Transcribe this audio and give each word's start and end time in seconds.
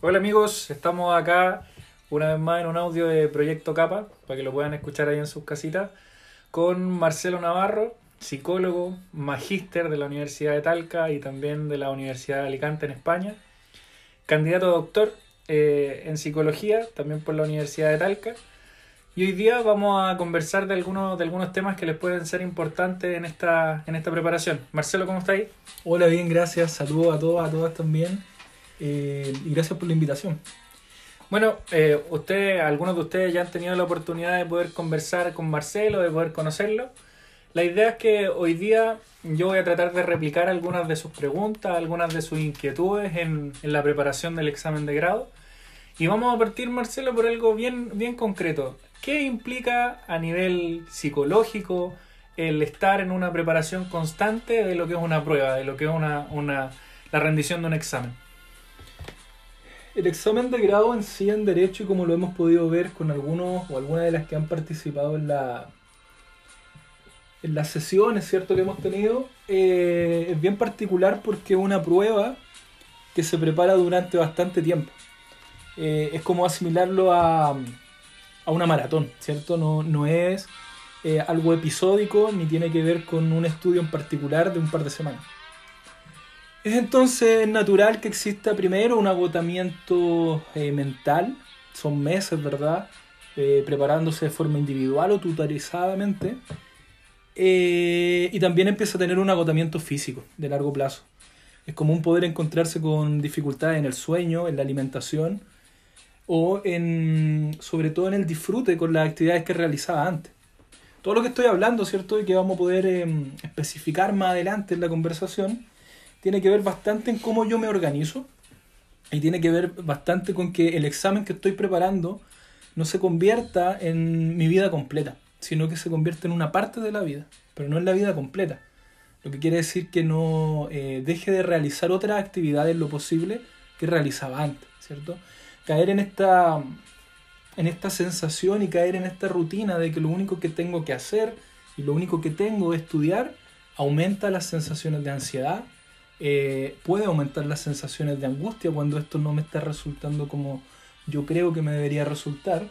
Hola 0.00 0.18
amigos, 0.18 0.70
estamos 0.70 1.16
acá 1.16 1.62
una 2.10 2.32
vez 2.32 2.38
más 2.38 2.60
en 2.60 2.66
un 2.66 2.76
audio 2.76 3.06
de 3.06 3.26
Proyecto 3.28 3.72
Capa, 3.72 4.08
para 4.26 4.36
que 4.36 4.42
lo 4.42 4.52
puedan 4.52 4.74
escuchar 4.74 5.08
ahí 5.08 5.18
en 5.18 5.26
sus 5.26 5.44
casitas, 5.44 5.90
con 6.50 6.90
Marcelo 6.90 7.40
Navarro, 7.40 7.94
psicólogo, 8.20 8.98
magíster 9.12 9.88
de 9.88 9.96
la 9.96 10.06
Universidad 10.06 10.52
de 10.52 10.60
Talca 10.60 11.10
y 11.10 11.20
también 11.20 11.70
de 11.70 11.78
la 11.78 11.90
Universidad 11.90 12.42
de 12.42 12.48
Alicante 12.48 12.84
en 12.84 12.92
España, 12.92 13.34
candidato 14.26 14.66
a 14.66 14.70
doctor 14.70 15.14
eh, 15.48 16.02
en 16.06 16.18
psicología, 16.18 16.86
también 16.94 17.20
por 17.20 17.34
la 17.34 17.44
Universidad 17.44 17.90
de 17.90 17.98
Talca. 17.98 18.34
Y 19.16 19.24
hoy 19.24 19.32
día 19.32 19.62
vamos 19.62 20.04
a 20.04 20.16
conversar 20.18 20.66
de 20.66 20.74
algunos, 20.74 21.16
de 21.16 21.24
algunos 21.24 21.52
temas 21.52 21.76
que 21.76 21.86
les 21.86 21.96
pueden 21.96 22.26
ser 22.26 22.42
importantes 22.42 23.16
en 23.16 23.24
esta, 23.24 23.84
en 23.86 23.96
esta 23.96 24.10
preparación. 24.10 24.60
Marcelo, 24.72 25.06
¿cómo 25.06 25.20
estáis? 25.20 25.44
Hola, 25.84 26.06
bien, 26.08 26.28
gracias. 26.28 26.72
Saludos 26.72 27.16
a 27.16 27.18
todos, 27.18 27.48
a 27.48 27.50
todas 27.50 27.72
también. 27.74 28.22
Eh, 28.86 29.32
y 29.46 29.54
gracias 29.54 29.78
por 29.78 29.88
la 29.88 29.94
invitación. 29.94 30.38
Bueno, 31.30 31.56
eh, 31.72 32.04
ustedes, 32.10 32.60
algunos 32.60 32.94
de 32.94 33.00
ustedes 33.00 33.32
ya 33.32 33.40
han 33.40 33.50
tenido 33.50 33.74
la 33.74 33.84
oportunidad 33.84 34.36
de 34.36 34.44
poder 34.44 34.72
conversar 34.72 35.32
con 35.32 35.48
Marcelo, 35.48 36.02
de 36.02 36.10
poder 36.10 36.32
conocerlo. 36.32 36.90
La 37.54 37.64
idea 37.64 37.90
es 37.90 37.96
que 37.96 38.28
hoy 38.28 38.52
día 38.52 38.98
yo 39.22 39.46
voy 39.46 39.58
a 39.58 39.64
tratar 39.64 39.94
de 39.94 40.02
replicar 40.02 40.50
algunas 40.50 40.86
de 40.86 40.96
sus 40.96 41.10
preguntas, 41.12 41.74
algunas 41.74 42.12
de 42.12 42.20
sus 42.20 42.38
inquietudes 42.38 43.16
en, 43.16 43.54
en 43.62 43.72
la 43.72 43.82
preparación 43.82 44.36
del 44.36 44.48
examen 44.48 44.84
de 44.84 44.94
grado. 44.94 45.30
Y 45.98 46.06
vamos 46.06 46.34
a 46.34 46.38
partir, 46.38 46.68
Marcelo, 46.68 47.14
por 47.14 47.26
algo 47.26 47.54
bien, 47.54 47.90
bien 47.94 48.16
concreto. 48.16 48.76
¿Qué 49.00 49.22
implica 49.22 50.02
a 50.08 50.18
nivel 50.18 50.84
psicológico 50.90 51.94
el 52.36 52.62
estar 52.62 53.00
en 53.00 53.12
una 53.12 53.32
preparación 53.32 53.86
constante 53.86 54.62
de 54.62 54.74
lo 54.74 54.86
que 54.86 54.92
es 54.92 55.00
una 55.00 55.24
prueba, 55.24 55.54
de 55.54 55.64
lo 55.64 55.78
que 55.78 55.84
es 55.86 55.90
una, 55.90 56.26
una, 56.30 56.70
la 57.12 57.20
rendición 57.20 57.62
de 57.62 57.68
un 57.68 57.74
examen? 57.74 58.23
El 59.94 60.06
examen 60.08 60.50
de 60.50 60.58
grado 60.58 60.92
en 60.92 61.02
sí 61.02 61.30
en 61.30 61.44
Derecho, 61.44 61.84
y 61.84 61.86
como 61.86 62.04
lo 62.04 62.14
hemos 62.14 62.34
podido 62.34 62.68
ver 62.68 62.90
con 62.92 63.10
algunos 63.10 63.70
o 63.70 63.78
algunas 63.78 64.04
de 64.04 64.10
las 64.10 64.26
que 64.26 64.34
han 64.34 64.46
participado 64.46 65.16
en 65.16 65.28
la 65.28 65.68
en 67.44 67.54
las 67.54 67.68
sesiones, 67.68 68.26
¿cierto? 68.26 68.54
que 68.54 68.62
hemos 68.62 68.78
tenido, 68.78 69.28
eh, 69.48 70.28
es 70.30 70.40
bien 70.40 70.56
particular 70.56 71.20
porque 71.22 71.52
es 71.52 71.60
una 71.60 71.82
prueba 71.82 72.36
que 73.14 73.22
se 73.22 73.36
prepara 73.36 73.74
durante 73.74 74.16
bastante 74.16 74.62
tiempo. 74.62 74.90
Eh, 75.76 76.10
es 76.14 76.22
como 76.22 76.46
asimilarlo 76.46 77.12
a, 77.12 77.50
a, 77.50 78.50
una 78.50 78.66
maratón, 78.66 79.10
¿cierto? 79.20 79.58
No, 79.58 79.82
no 79.82 80.06
es 80.06 80.46
eh, 81.04 81.20
algo 81.20 81.52
episódico 81.52 82.30
ni 82.32 82.46
tiene 82.46 82.72
que 82.72 82.82
ver 82.82 83.04
con 83.04 83.30
un 83.30 83.44
estudio 83.44 83.82
en 83.82 83.90
particular 83.90 84.50
de 84.52 84.58
un 84.58 84.70
par 84.70 84.82
de 84.82 84.90
semanas. 84.90 85.20
Es 86.64 86.72
entonces 86.72 87.46
natural 87.46 88.00
que 88.00 88.08
exista 88.08 88.56
primero 88.56 88.98
un 88.98 89.06
agotamiento 89.06 90.42
eh, 90.54 90.72
mental, 90.72 91.36
son 91.74 92.02
meses, 92.02 92.42
¿verdad? 92.42 92.88
Eh, 93.36 93.62
preparándose 93.66 94.24
de 94.24 94.30
forma 94.30 94.58
individual 94.58 95.10
o 95.10 95.20
tutorizadamente. 95.20 96.38
Eh, 97.36 98.30
y 98.32 98.40
también 98.40 98.68
empieza 98.68 98.96
a 98.96 98.98
tener 98.98 99.18
un 99.18 99.28
agotamiento 99.28 99.78
físico 99.78 100.24
de 100.38 100.48
largo 100.48 100.72
plazo. 100.72 101.02
Es 101.66 101.74
común 101.74 102.00
poder 102.00 102.24
encontrarse 102.24 102.80
con 102.80 103.20
dificultades 103.20 103.78
en 103.78 103.84
el 103.84 103.92
sueño, 103.92 104.48
en 104.48 104.56
la 104.56 104.62
alimentación 104.62 105.42
o 106.26 106.62
en, 106.64 107.58
sobre 107.60 107.90
todo 107.90 108.08
en 108.08 108.14
el 108.14 108.26
disfrute 108.26 108.78
con 108.78 108.94
las 108.94 109.06
actividades 109.06 109.44
que 109.44 109.52
realizaba 109.52 110.06
antes. 110.06 110.32
Todo 111.02 111.12
lo 111.12 111.20
que 111.20 111.28
estoy 111.28 111.44
hablando, 111.44 111.84
¿cierto? 111.84 112.18
Y 112.18 112.24
que 112.24 112.34
vamos 112.34 112.54
a 112.54 112.58
poder 112.58 112.86
em, 112.86 113.32
especificar 113.42 114.14
más 114.14 114.30
adelante 114.30 114.72
en 114.72 114.80
la 114.80 114.88
conversación, 114.88 115.66
tiene 116.24 116.40
que 116.40 116.48
ver 116.48 116.62
bastante 116.62 117.10
en 117.10 117.18
cómo 117.18 117.44
yo 117.44 117.58
me 117.58 117.68
organizo 117.68 118.24
y 119.10 119.20
tiene 119.20 119.42
que 119.42 119.50
ver 119.50 119.72
bastante 119.82 120.32
con 120.32 120.54
que 120.54 120.78
el 120.78 120.86
examen 120.86 121.26
que 121.26 121.34
estoy 121.34 121.52
preparando 121.52 122.18
no 122.76 122.86
se 122.86 122.98
convierta 122.98 123.78
en 123.78 124.34
mi 124.38 124.48
vida 124.48 124.70
completa, 124.70 125.18
sino 125.40 125.68
que 125.68 125.76
se 125.76 125.90
convierta 125.90 126.26
en 126.26 126.32
una 126.32 126.50
parte 126.50 126.80
de 126.80 126.92
la 126.92 127.00
vida, 127.02 127.26
pero 127.52 127.68
no 127.68 127.76
en 127.76 127.84
la 127.84 127.92
vida 127.92 128.14
completa. 128.14 128.58
Lo 129.22 129.30
que 129.30 129.38
quiere 129.38 129.58
decir 129.58 129.90
que 129.90 130.02
no 130.02 130.68
eh, 130.70 131.02
deje 131.04 131.30
de 131.30 131.42
realizar 131.42 131.92
otras 131.92 132.18
actividades 132.18 132.74
lo 132.74 132.88
posible 132.88 133.42
que 133.78 133.84
realizaba 133.84 134.42
antes, 134.42 134.66
¿cierto? 134.80 135.18
Caer 135.66 135.90
en 135.90 135.98
esta, 135.98 136.62
en 137.58 137.66
esta 137.66 137.90
sensación 137.90 138.62
y 138.62 138.68
caer 138.68 138.96
en 138.96 139.04
esta 139.04 139.28
rutina 139.28 139.76
de 139.76 139.92
que 139.92 140.00
lo 140.00 140.08
único 140.08 140.40
que 140.40 140.48
tengo 140.48 140.86
que 140.86 140.94
hacer 140.94 141.34
y 141.76 141.82
lo 141.82 141.92
único 141.92 142.22
que 142.22 142.30
tengo 142.30 142.72
es 142.72 142.80
estudiar 142.80 143.34
aumenta 143.76 144.30
las 144.30 144.46
sensaciones 144.46 145.04
de 145.04 145.10
ansiedad, 145.10 145.64
eh, 146.26 146.74
puede 146.84 147.04
aumentar 147.04 147.44
las 147.44 147.60
sensaciones 147.60 148.18
de 148.18 148.24
angustia 148.24 148.70
cuando 148.70 148.96
esto 148.96 149.18
no 149.18 149.34
me 149.34 149.42
está 149.42 149.60
resultando 149.60 150.26
como 150.26 150.62
yo 151.06 151.26
creo 151.26 151.52
que 151.52 151.60
me 151.60 151.70
debería 151.70 152.06
resultar. 152.06 152.66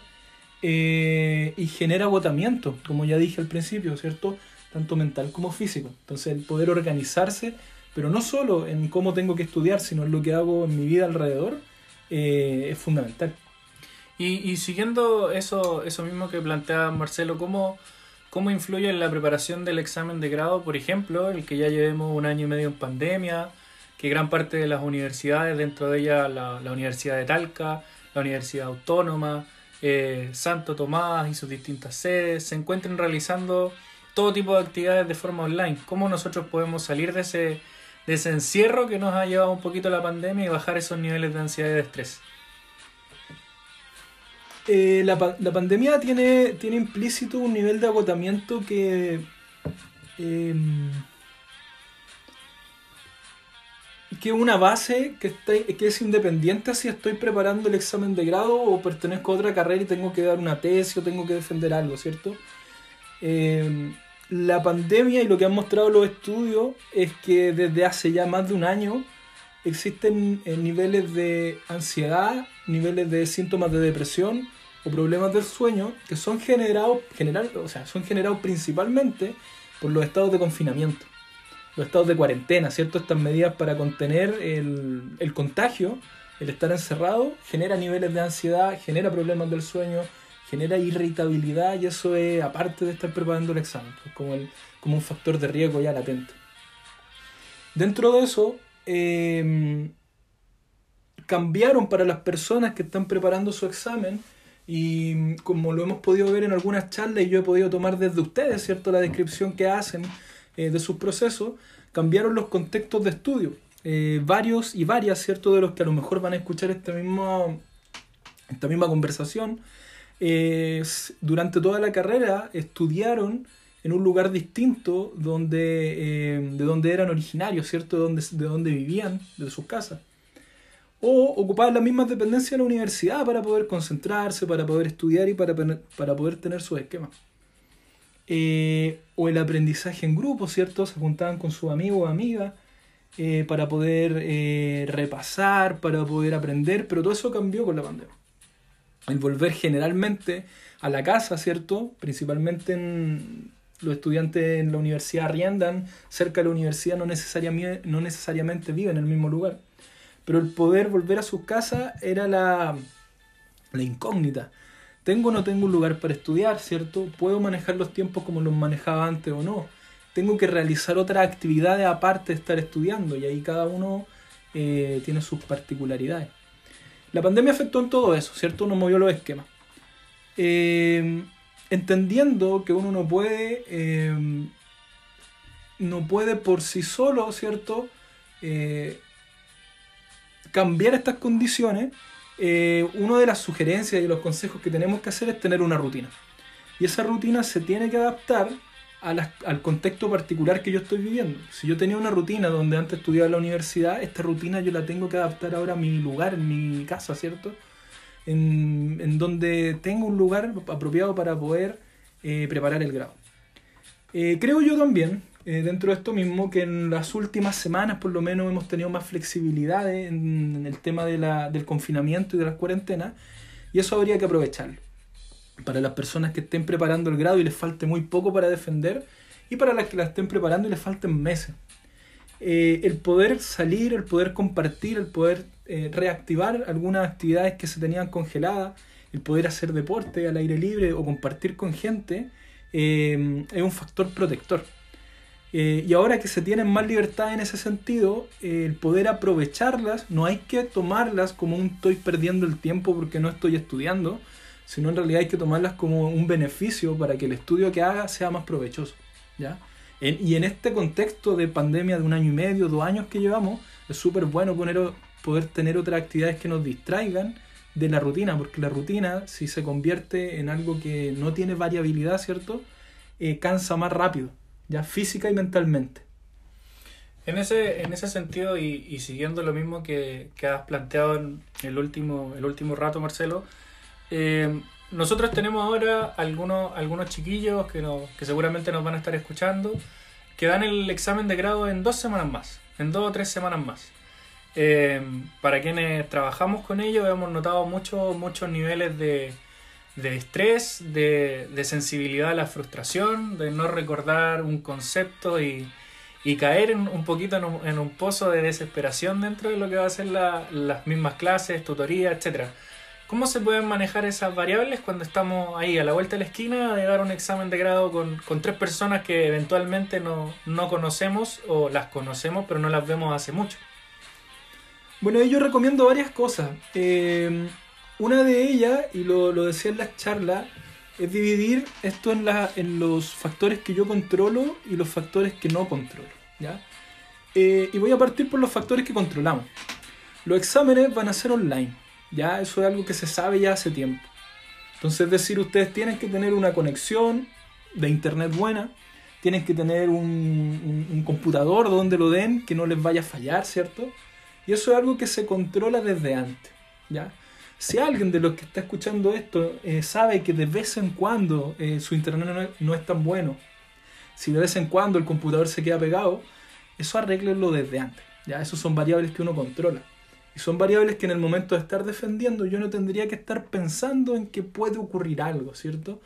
Eh, 0.63 1.53
y 1.55 1.67
genera 1.67 2.05
agotamiento, 2.05 2.75
como 2.87 3.05
ya 3.05 3.17
dije 3.17 3.41
al 3.41 3.47
principio, 3.47 3.95
¿cierto? 3.95 4.37
Tanto 4.71 4.95
mental 4.95 5.31
como 5.31 5.51
físico. 5.51 5.91
Entonces 5.99 6.33
el 6.35 6.41
poder 6.43 6.71
organizarse, 6.71 7.53
pero 7.93 8.09
no 8.09 8.21
solo 8.23 8.65
en 8.65 8.87
cómo 8.87 9.13
tengo 9.13 9.35
que 9.35 9.43
estudiar, 9.43 9.79
sino 9.81 10.03
en 10.03 10.11
lo 10.11 10.23
que 10.23 10.33
hago 10.33 10.65
en 10.65 10.75
mi 10.79 10.87
vida 10.87 11.05
alrededor, 11.05 11.59
eh, 12.09 12.69
es 12.71 12.77
fundamental. 12.79 13.35
Y, 14.17 14.49
y, 14.49 14.57
siguiendo 14.57 15.31
eso, 15.31 15.83
eso 15.83 16.03
mismo 16.03 16.27
que 16.29 16.41
plantea 16.41 16.89
Marcelo, 16.89 17.37
¿cómo, 17.37 17.77
¿Cómo 18.33 18.49
influye 18.49 18.89
en 18.89 18.99
la 18.99 19.11
preparación 19.11 19.63
del 19.63 19.77
examen 19.77 20.19
de 20.19 20.27
grado, 20.27 20.63
por 20.63 20.75
ejemplo, 20.75 21.29
el 21.29 21.45
que 21.45 21.55
ya 21.55 21.67
llevemos 21.67 22.17
un 22.17 22.25
año 22.25 22.47
y 22.47 22.49
medio 22.49 22.69
en 22.69 22.73
pandemia, 22.73 23.49
que 23.95 24.09
gran 24.09 24.31
parte 24.31 24.57
de 24.57 24.65
las 24.65 24.81
universidades, 24.81 25.55
dentro 25.55 25.91
de 25.91 25.99
ellas 25.99 26.31
la, 26.31 26.71
Universidad 26.71 27.17
de 27.17 27.25
Talca, 27.25 27.83
la 28.15 28.21
Universidad 28.21 28.65
Autónoma, 28.65 29.45
eh, 29.83 30.31
Santo 30.31 30.75
Tomás 30.75 31.29
y 31.29 31.35
sus 31.35 31.47
distintas 31.47 31.93
sedes, 31.93 32.47
se 32.47 32.55
encuentren 32.55 32.97
realizando 32.97 33.71
todo 34.15 34.33
tipo 34.33 34.55
de 34.55 34.61
actividades 34.61 35.07
de 35.07 35.13
forma 35.13 35.43
online? 35.43 35.77
¿Cómo 35.85 36.09
nosotros 36.09 36.47
podemos 36.47 36.81
salir 36.81 37.13
de 37.13 37.21
ese, 37.21 37.61
de 38.07 38.13
ese 38.15 38.31
encierro 38.31 38.87
que 38.87 38.97
nos 38.97 39.13
ha 39.13 39.27
llevado 39.27 39.51
un 39.51 39.61
poquito 39.61 39.91
la 39.91 40.01
pandemia 40.01 40.45
y 40.45 40.49
bajar 40.49 40.75
esos 40.79 40.97
niveles 40.97 41.35
de 41.35 41.39
ansiedad 41.39 41.69
y 41.69 41.73
de 41.73 41.81
estrés? 41.81 42.19
Eh, 44.67 45.01
la, 45.03 45.35
la, 45.39 45.51
pandemia 45.51 45.99
tiene, 45.99 46.53
tiene 46.53 46.77
implícito 46.77 47.37
un 47.37 47.53
nivel 47.53 47.81
de 47.81 47.87
agotamiento 47.87 48.61
que, 48.65 49.19
eh, 50.17 50.55
que 54.21 54.31
una 54.31 54.55
base 54.55 55.15
que, 55.19 55.27
está, 55.27 55.53
que 55.77 55.87
es 55.87 56.01
independiente 56.01 56.73
si 56.75 56.87
estoy 56.87 57.13
preparando 57.13 57.67
el 57.67 57.75
examen 57.75 58.15
de 58.15 58.23
grado 58.23 58.55
o 58.55 58.81
pertenezco 58.81 59.33
a 59.33 59.35
otra 59.35 59.53
carrera 59.53 59.81
y 59.81 59.85
tengo 59.85 60.13
que 60.13 60.21
dar 60.21 60.39
una 60.39 60.61
tesis 60.61 60.95
o 60.95 61.01
tengo 61.01 61.27
que 61.27 61.33
defender 61.33 61.73
algo, 61.73 61.97
¿cierto? 61.97 62.33
Eh, 63.19 63.91
la 64.29 64.63
pandemia 64.63 65.21
y 65.21 65.27
lo 65.27 65.37
que 65.37 65.43
han 65.43 65.51
mostrado 65.51 65.89
los 65.89 66.05
estudios 66.05 66.69
es 66.93 67.11
que 67.25 67.51
desde 67.51 67.85
hace 67.85 68.13
ya 68.13 68.25
más 68.25 68.47
de 68.47 68.53
un 68.53 68.63
año 68.63 69.03
existen 69.65 70.41
eh, 70.45 70.57
niveles 70.57 71.13
de 71.13 71.59
ansiedad, 71.67 72.47
niveles 72.67 73.09
de 73.09 73.25
síntomas 73.25 73.71
de 73.71 73.79
depresión 73.79 74.47
o 74.85 74.89
problemas 74.89 75.33
del 75.33 75.43
sueño 75.43 75.93
que 76.07 76.15
son 76.15 76.39
generados, 76.39 76.99
general, 77.15 77.49
o 77.55 77.67
sea, 77.67 77.85
son 77.85 78.03
generados 78.03 78.39
principalmente 78.39 79.35
por 79.79 79.91
los 79.91 80.03
estados 80.03 80.31
de 80.31 80.39
confinamiento, 80.39 81.05
los 81.75 81.85
estados 81.85 82.07
de 82.07 82.15
cuarentena, 82.15 82.71
¿cierto? 82.71 82.97
Estas 82.97 83.17
medidas 83.17 83.55
para 83.55 83.77
contener 83.77 84.37
el, 84.41 85.15
el 85.19 85.33
contagio, 85.33 85.97
el 86.39 86.49
estar 86.49 86.71
encerrado, 86.71 87.33
genera 87.45 87.77
niveles 87.77 88.13
de 88.13 88.19
ansiedad, 88.19 88.77
genera 88.83 89.11
problemas 89.11 89.49
del 89.49 89.61
sueño, 89.61 90.01
genera 90.49 90.77
irritabilidad 90.77 91.79
y 91.81 91.87
eso 91.87 92.15
es 92.15 92.43
aparte 92.43 92.85
de 92.85 92.91
estar 92.91 93.11
preparando 93.11 93.53
el 93.53 93.57
examen, 93.57 93.93
como, 94.13 94.33
el, 94.33 94.49
como 94.79 94.95
un 94.95 95.01
factor 95.01 95.39
de 95.39 95.47
riesgo 95.47 95.81
ya 95.81 95.93
latente. 95.93 96.33
Dentro 97.73 98.11
de 98.11 98.23
eso, 98.23 98.57
eh, 98.85 99.91
cambiaron 101.25 101.87
para 101.87 102.05
las 102.05 102.19
personas 102.19 102.73
que 102.73 102.83
están 102.83 103.07
preparando 103.07 103.51
su 103.51 103.65
examen 103.65 104.19
y 104.65 105.35
como 105.37 105.73
lo 105.73 105.83
hemos 105.83 105.99
podido 105.99 106.31
ver 106.31 106.43
en 106.43 106.53
algunas 106.53 106.89
charlas 106.89 107.23
y 107.23 107.29
yo 107.29 107.39
he 107.39 107.43
podido 107.43 107.69
tomar 107.69 107.97
desde 107.97 108.21
ustedes, 108.21 108.63
¿cierto? 108.63 108.91
La 108.91 109.01
descripción 109.01 109.53
que 109.53 109.67
hacen 109.67 110.03
eh, 110.55 110.69
de 110.69 110.79
sus 110.79 110.97
procesos, 110.97 111.53
cambiaron 111.91 112.35
los 112.35 112.47
contextos 112.47 113.03
de 113.03 113.09
estudio. 113.09 113.53
Eh, 113.83 114.21
varios 114.23 114.75
y 114.75 114.85
varias, 114.85 115.19
¿cierto? 115.19 115.53
De 115.53 115.61
los 115.61 115.71
que 115.71 115.83
a 115.83 115.85
lo 115.85 115.91
mejor 115.91 116.21
van 116.21 116.33
a 116.33 116.37
escuchar 116.37 116.71
este 116.71 116.93
mismo, 116.93 117.59
esta 118.49 118.67
misma 118.67 118.87
conversación, 118.87 119.59
eh, 120.19 120.83
durante 121.21 121.59
toda 121.59 121.79
la 121.79 121.91
carrera 121.91 122.49
estudiaron 122.53 123.47
en 123.83 123.91
un 123.91 124.03
lugar 124.03 124.31
distinto 124.31 125.13
donde, 125.15 126.37
eh, 126.37 126.39
de 126.39 126.63
donde 126.63 126.91
eran 126.91 127.09
originarios, 127.09 127.67
¿cierto? 127.67 127.97
De 127.97 128.03
donde, 128.03 128.23
de 128.31 128.45
donde 128.45 128.71
vivían, 128.71 129.19
de 129.37 129.49
sus 129.51 129.65
casas. 129.65 129.99
O 131.01 131.33
ocupaban 131.35 131.73
las 131.73 131.83
mismas 131.83 132.07
dependencias 132.07 132.51
de 132.51 132.57
la 132.59 132.63
universidad 132.63 133.25
para 133.25 133.41
poder 133.41 133.67
concentrarse, 133.67 134.47
para 134.47 134.65
poder 134.65 134.87
estudiar 134.87 135.27
y 135.27 135.33
para, 135.33 135.53
para 135.97 136.15
poder 136.15 136.37
tener 136.37 136.61
sus 136.61 136.79
esquemas. 136.79 137.09
Eh, 138.25 139.01
o 139.15 139.27
el 139.27 139.37
aprendizaje 139.37 140.05
en 140.05 140.15
grupo, 140.15 140.47
¿cierto? 140.47 140.85
Se 140.85 140.97
juntaban 140.97 141.37
con 141.37 141.51
sus 141.51 141.69
amigos 141.69 142.03
o 142.03 142.07
amigas 142.07 142.53
eh, 143.17 143.43
para 143.45 143.67
poder 143.67 144.13
repasar, 144.89 145.81
para 145.81 146.05
poder 146.05 146.33
aprender, 146.35 146.87
pero 146.87 147.03
todo 147.03 147.11
eso 147.11 147.31
cambió 147.31 147.65
con 147.65 147.75
la 147.75 147.81
pandemia. 147.81 148.15
El 149.07 149.19
volver 149.19 149.51
generalmente 149.51 150.45
a 150.79 150.89
la 150.89 151.03
casa, 151.03 151.37
¿cierto? 151.37 151.91
Principalmente 151.99 152.71
en 152.71 153.51
los 153.81 153.95
estudiantes 153.95 154.59
en 154.59 154.71
la 154.71 154.77
universidad 154.77 155.25
arriendan 155.25 155.87
cerca 156.09 156.41
de 156.41 156.45
la 156.45 156.51
universidad, 156.51 156.97
no 156.97 157.05
necesariamente, 157.05 157.87
no 157.87 158.01
necesariamente 158.01 158.71
viven 158.71 158.97
en 158.97 159.03
el 159.03 159.09
mismo 159.09 159.29
lugar. 159.29 159.59
Pero 160.25 160.39
el 160.39 160.49
poder 160.49 160.87
volver 160.87 161.19
a 161.19 161.23
sus 161.23 161.45
casas 161.45 162.01
era 162.01 162.27
la, 162.27 162.77
la 163.71 163.83
incógnita. 163.83 164.51
¿Tengo 165.03 165.29
o 165.29 165.31
no 165.33 165.43
tengo 165.43 165.65
un 165.65 165.71
lugar 165.71 165.99
para 165.99 166.13
estudiar, 166.13 166.59
cierto? 166.59 167.09
¿Puedo 167.17 167.39
manejar 167.41 167.75
los 167.75 167.93
tiempos 167.93 168.23
como 168.23 168.39
los 168.39 168.53
manejaba 168.53 169.05
antes 169.05 169.33
o 169.33 169.43
no? 169.43 169.67
Tengo 170.13 170.37
que 170.37 170.47
realizar 170.47 170.97
otras 170.97 171.27
actividades 171.27 171.85
aparte 171.85 172.33
de 172.33 172.39
estar 172.39 172.57
estudiando 172.57 173.17
y 173.17 173.25
ahí 173.25 173.41
cada 173.41 173.67
uno 173.67 174.05
eh, 174.53 175.01
tiene 175.03 175.21
sus 175.21 175.43
particularidades. 175.43 176.29
La 177.11 177.21
pandemia 177.21 177.51
afectó 177.51 177.79
en 177.81 177.89
todo 177.89 178.15
eso, 178.15 178.33
¿cierto? 178.33 178.63
Uno 178.65 178.75
movió 178.75 178.97
los 178.97 179.11
esquemas. 179.11 179.45
Eh, 180.37 181.23
entendiendo 181.69 182.63
que 182.65 182.73
uno 182.73 182.91
no 182.91 183.07
puede, 183.07 183.63
eh, 183.67 184.15
no 185.79 186.07
puede 186.07 186.35
por 186.35 186.61
sí 186.61 186.83
solo, 186.83 187.31
¿cierto? 187.31 187.89
cambiar 190.53 190.93
estas 190.93 191.15
condiciones, 191.15 191.91
eh, 192.37 192.87
una 192.93 193.17
de 193.17 193.25
las 193.25 193.39
sugerencias 193.39 194.01
y 194.01 194.07
los 194.07 194.19
consejos 194.19 194.61
que 194.61 194.69
tenemos 194.69 195.01
que 195.01 195.09
hacer 195.09 195.27
es 195.27 195.39
tener 195.39 195.61
una 195.61 195.77
rutina. 195.77 196.09
Y 196.79 196.85
esa 196.85 197.03
rutina 197.03 197.43
se 197.43 197.59
tiene 197.59 197.89
que 197.89 197.97
adaptar 197.97 198.49
al 199.01 199.61
contexto 199.61 200.09
particular 200.09 200.61
que 200.61 200.71
yo 200.71 200.79
estoy 200.79 200.99
viviendo. 200.99 201.37
Si 201.51 201.67
yo 201.67 201.75
tenía 201.75 201.97
una 201.97 202.09
rutina 202.09 202.47
donde 202.47 202.77
antes 202.77 202.99
estudiaba 202.99 203.25
en 203.25 203.33
la 203.33 203.37
universidad, 203.37 204.01
esta 204.01 204.23
rutina 204.23 204.61
yo 204.61 204.71
la 204.71 204.85
tengo 204.85 205.09
que 205.09 205.17
adaptar 205.17 205.55
ahora 205.55 205.73
a 205.73 205.75
mi 205.75 205.97
lugar, 205.97 206.37
mi 206.37 206.85
casa, 206.85 207.13
¿cierto? 207.13 207.53
En, 208.25 209.17
donde 209.17 209.77
tengo 209.81 210.07
un 210.07 210.17
lugar 210.17 210.53
apropiado 210.67 211.13
para 211.13 211.37
poder 211.37 211.79
eh, 212.23 212.47
preparar 212.49 212.81
el 212.81 212.91
grado. 212.91 213.13
Eh, 214.13 214.37
creo 214.39 214.61
yo 214.61 214.77
también 214.77 215.23
eh, 215.45 215.61
dentro 215.61 215.91
de 215.91 215.97
esto 215.97 216.13
mismo 216.13 216.49
que 216.49 216.61
en 216.61 216.89
las 216.89 217.15
últimas 217.15 217.55
semanas 217.55 217.97
por 217.97 218.11
lo 218.11 218.21
menos 218.21 218.49
hemos 218.49 218.67
tenido 218.67 218.89
más 218.89 219.05
flexibilidad 219.05 219.93
en, 219.93 220.65
el 220.65 220.77
tema 220.77 221.05
de 221.05 221.17
la, 221.17 221.49
del 221.49 221.65
confinamiento 221.65 222.35
y 222.35 222.39
de 222.39 222.45
las 222.45 222.55
cuarentenas 222.55 223.13
y 223.73 223.79
eso 223.79 223.97
habría 223.97 224.17
que 224.17 224.25
aprovecharlo. 224.25 224.77
Para 225.65 225.81
las 225.81 225.93
personas 225.93 226.31
que 226.31 226.39
estén 226.39 226.65
preparando 226.65 227.09
el 227.09 227.17
grado 227.17 227.37
y 227.39 227.43
les 227.43 227.55
falte 227.55 227.85
muy 227.85 228.01
poco 228.01 228.31
para 228.31 228.49
defender 228.49 229.05
y 229.49 229.57
para 229.57 229.73
las 229.73 229.87
que 229.87 229.97
la 229.97 230.03
estén 230.03 230.27
preparando 230.27 230.67
y 230.67 230.71
les 230.71 230.79
falten 230.79 231.21
meses. 231.21 231.55
El 232.39 232.97
poder 232.97 233.39
salir, 233.39 233.93
el 233.93 234.03
poder 234.03 234.33
compartir, 234.33 234.97
el 234.97 235.05
poder 235.05 235.45
eh, 235.65 235.89
reactivar 235.91 236.65
algunas 236.67 237.07
actividades 237.07 237.53
que 237.53 237.67
se 237.67 237.79
tenían 237.79 238.09
congeladas, 238.09 238.73
el 239.11 239.21
poder 239.21 239.47
hacer 239.47 239.73
deporte 239.73 240.27
al 240.27 240.37
aire 240.37 240.57
libre 240.57 240.93
o 240.93 241.05
compartir 241.05 241.55
con 241.55 241.73
gente, 241.73 242.29
es 242.71 243.61
un 243.61 243.71
factor 243.71 244.09
protector. 244.13 244.63
Eh, 245.55 245.85
y 245.87 245.93
ahora 245.93 246.19
que 246.19 246.27
se 246.27 246.41
tienen 246.41 246.67
más 246.67 246.87
libertad 246.87 247.31
en 247.31 247.39
ese 247.39 247.57
sentido, 247.57 248.27
eh, 248.41 248.65
el 248.65 248.73
poder 248.73 249.07
aprovecharlas, 249.07 250.09
no 250.09 250.25
hay 250.25 250.37
que 250.37 250.63
tomarlas 250.63 251.31
como 251.31 251.57
un 251.57 251.67
estoy 251.67 251.93
perdiendo 251.93 252.47
el 252.47 252.57
tiempo 252.57 252.95
porque 252.95 253.19
no 253.19 253.29
estoy 253.29 253.55
estudiando, 253.55 254.19
sino 254.65 254.89
en 254.89 254.95
realidad 254.95 255.19
hay 255.19 255.27
que 255.27 255.37
tomarlas 255.37 255.73
como 255.73 256.09
un 256.09 256.25
beneficio 256.25 256.97
para 256.97 257.17
que 257.17 257.25
el 257.25 257.33
estudio 257.33 257.71
que 257.71 257.83
haga 257.83 258.07
sea 258.07 258.31
más 258.31 258.43
provechoso. 258.45 258.95
¿ya? 259.37 259.59
y 260.01 260.35
en 260.35 260.43
este 260.43 260.73
contexto 260.73 261.37
de 261.37 261.47
pandemia 261.47 261.97
de 261.97 262.03
un 262.03 262.11
año 262.11 262.29
y 262.29 262.35
medio, 262.35 262.67
dos 262.67 262.83
años 262.83 263.05
que 263.09 263.19
llevamos, 263.19 263.61
es 263.87 263.95
súper 263.95 264.25
bueno 264.25 264.53
poner, 264.53 264.77
poder 265.23 265.45
tener 265.45 265.77
otras 265.77 266.01
actividades 266.01 266.39
que 266.39 266.49
nos 266.49 266.63
distraigan 266.63 267.35
de 267.75 267.89
la 267.89 267.99
rutina, 267.99 268.37
porque 268.37 268.61
la 268.61 268.69
rutina, 268.69 269.27
si 269.27 269.47
se 269.47 269.63
convierte 269.63 270.39
en 270.39 270.49
algo 270.49 270.79
que 270.79 271.13
no 271.17 271.33
tiene 271.33 271.55
variabilidad, 271.55 272.19
¿cierto? 272.19 272.61
Eh, 273.19 273.39
cansa 273.39 273.77
más 273.77 273.91
rápido 273.91 274.29
ya 274.67 274.83
física 274.83 275.29
y 275.29 275.33
mentalmente. 275.33 276.01
En 277.25 277.37
ese, 277.37 277.83
en 277.83 277.93
ese 277.93 278.07
sentido, 278.07 278.57
y, 278.57 278.99
siguiendo 278.99 279.43
lo 279.43 279.53
mismo 279.53 279.81
que, 279.81 280.29
has 280.43 280.61
planteado 280.63 281.15
en 281.15 281.41
el 281.63 281.77
último, 281.77 282.33
el 282.37 282.43
último 282.43 282.75
rato, 282.75 282.99
Marcelo, 282.99 283.45
eh, 284.11 284.59
nosotros 284.91 285.31
tenemos 285.31 285.63
ahora 285.63 286.13
algunos, 286.17 286.75
algunos 286.75 287.09
chiquillos 287.09 287.71
que, 287.71 287.81
que 288.17 288.25
seguramente 288.25 288.71
nos 288.71 288.83
van 288.83 288.95
a 288.95 288.97
estar 288.97 289.15
escuchando, 289.15 289.73
que 290.35 290.47
dan 290.47 290.63
el 290.63 290.89
examen 290.89 291.27
de 291.27 291.37
grado 291.37 291.69
en 291.69 291.81
dos 291.81 291.95
semanas 291.95 292.29
más, 292.29 292.59
en 292.77 292.91
dos 292.91 293.09
o 293.09 293.11
tres 293.11 293.29
semanas 293.29 293.65
más. 293.65 293.91
Eh, 294.55 295.01
para 295.41 295.61
quienes 295.61 296.07
trabajamos 296.09 296.65
con 296.65 296.79
ellos 296.79 297.07
hemos 297.09 297.31
notado 297.31 297.65
muchos 297.65 298.15
muchos 298.15 298.49
niveles 298.49 298.99
de, 298.99 299.33
de 299.95 300.15
estrés, 300.15 300.93
de, 300.93 301.63
sensibilidad 301.63 302.31
a 302.31 302.33
la 302.33 302.47
frustración, 302.47 303.37
de 303.37 303.51
no 303.51 303.67
recordar 303.67 304.41
un 304.41 304.61
concepto 304.61 305.39
y, 305.39 305.67
caer 306.39 306.71
en, 306.71 306.87
un 306.87 307.05
poquito 307.05 307.37
en 307.63 307.79
un, 307.79 307.89
pozo 307.91 308.31
de 308.31 308.41
desesperación 308.41 309.21
dentro 309.21 309.49
de 309.49 309.57
lo 309.57 309.69
que 309.69 309.75
va 309.75 309.85
a 309.85 309.89
ser 309.89 310.07
las 310.07 310.87
mismas 310.87 311.15
clases, 311.15 311.63
tutoría, 311.63 312.11
etc. 312.11 312.45
¿Cómo 313.07 313.27
se 313.27 313.41
pueden 313.41 313.65
manejar 313.67 314.05
esas 314.05 314.33
variables 314.33 314.79
cuando 314.79 315.03
estamos 315.03 315.59
ahí 315.61 315.77
a 315.77 315.83
la 315.83 315.93
vuelta 315.93 316.15
de 316.15 316.23
la 316.23 316.25
esquina 316.25 316.73
de 316.75 316.85
dar 316.85 317.01
un 317.01 317.11
examen 317.11 317.49
de 317.49 317.57
grado 317.57 317.91
con, 317.91 318.41
tres 318.41 318.55
personas 318.55 319.03
que 319.03 319.27
eventualmente 319.27 319.99
no, 319.99 320.33
no, 320.45 320.69
conocemos 320.69 321.41
o 321.47 321.69
las 321.69 321.87
conocemos 321.87 322.45
pero 322.47 322.59
no 322.59 322.69
las 322.69 322.87
vemos 322.87 323.13
hace 323.13 323.31
mucho? 323.31 323.57
Bueno, 325.03 325.21
yo 325.21 325.37
recomiendo 325.37 325.87
varias 325.87 326.11
cosas. 326.11 326.51
Eh, 326.73 327.49
una 327.99 328.23
de 328.23 328.41
ellas, 328.41 328.85
y 328.93 329.03
lo, 329.03 329.33
decía 329.33 329.71
en 329.71 329.77
las 329.77 329.97
charlas, 329.97 330.45
es 330.97 331.11
dividir 331.11 331.65
esto 331.81 332.13
en, 332.13 332.23
la, 332.23 332.49
en 332.55 332.79
los 332.79 333.13
factores 333.13 333.59
que 333.59 333.73
yo 333.73 333.85
controlo 333.85 334.55
y 334.65 334.77
los 334.77 334.87
factores 334.87 335.33
que 335.33 335.49
no 335.49 335.67
controlo. 335.67 336.07
¿ya? 336.39 336.65
Eh, 337.35 337.69
y 337.73 337.77
voy 337.79 337.91
a 337.91 337.97
partir 337.97 338.29
por 338.29 338.39
los 338.39 338.49
factores 338.49 338.85
que 338.85 338.93
controlamos. 338.93 339.43
Los 340.23 340.37
exámenes 340.37 340.93
van 340.95 341.09
a 341.09 341.13
ser 341.13 341.33
online. 341.33 341.75
Ya 342.09 342.39
eso 342.39 342.61
es 342.61 342.67
algo 342.67 342.85
que 342.85 342.93
se 342.93 343.05
sabe 343.05 343.41
ya 343.41 343.51
hace 343.51 343.71
tiempo. 343.71 344.01
Entonces, 344.75 345.01
es 345.01 345.11
decir, 345.11 345.37
ustedes 345.37 345.73
tienen 345.73 345.99
que 345.99 346.07
tener 346.07 346.33
una 346.33 346.53
conexión 346.53 347.27
de 347.75 347.89
internet 347.89 348.33
buena, 348.33 348.71
tienen 349.21 349.43
que 349.43 349.53
tener 349.53 349.89
un, 349.89 350.87
un, 350.89 351.03
computador 351.03 351.69
donde 351.69 351.97
lo 351.97 352.09
den, 352.09 352.45
que 352.45 352.55
no 352.55 352.65
les 352.65 352.81
vaya 352.81 353.01
a 353.01 353.03
fallar, 353.03 353.45
¿cierto? 353.45 353.91
Y 354.45 354.53
eso 354.53 354.71
es 354.71 354.77
algo 354.77 354.97
que 354.97 355.07
se 355.07 355.25
controla 355.25 355.81
desde 355.81 356.15
antes, 356.15 356.51
¿ya? 356.89 357.11
Si 357.63 357.77
alguien 357.77 358.11
de 358.11 358.19
los 358.19 358.33
que 358.33 358.43
está 358.43 358.59
escuchando 358.59 359.13
esto 359.13 359.57
eh, 359.63 359.83
sabe 359.83 360.21
que 360.21 360.33
de 360.33 360.45
vez 360.45 360.75
en 360.75 360.89
cuando 360.89 361.55
eh, 361.59 361.79
su 361.79 361.95
internet 361.95 362.51
no 362.59 362.73
es, 362.73 362.85
tan 362.85 363.05
bueno, 363.05 363.37
si 364.15 364.33
de 364.33 364.39
vez 364.39 364.57
en 364.57 364.67
cuando 364.67 364.99
el 364.99 365.05
computador 365.05 365.47
se 365.47 365.63
queda 365.63 365.79
pegado, 365.79 366.21
eso 366.77 366.97
arreglenlo 366.97 367.51
desde 367.51 367.79
antes. 367.79 368.03
Ya, 368.25 368.41
esos 368.41 368.59
son 368.59 368.75
variables 368.75 369.11
que 369.11 369.21
uno 369.21 369.33
controla. 369.33 369.81
Y 370.35 370.39
son 370.39 370.57
variables 370.57 370.97
que 370.97 371.05
en 371.05 371.13
el 371.13 371.19
momento 371.19 371.55
de 371.55 371.61
estar 371.61 371.85
defendiendo 371.85 372.45
yo 372.45 372.59
no 372.59 372.69
tendría 372.69 373.07
que 373.07 373.15
estar 373.15 373.45
pensando 373.45 374.15
en 374.17 374.27
que 374.27 374.43
puede 374.43 374.77
ocurrir 374.77 375.21
algo, 375.21 375.53
¿cierto? 375.55 376.01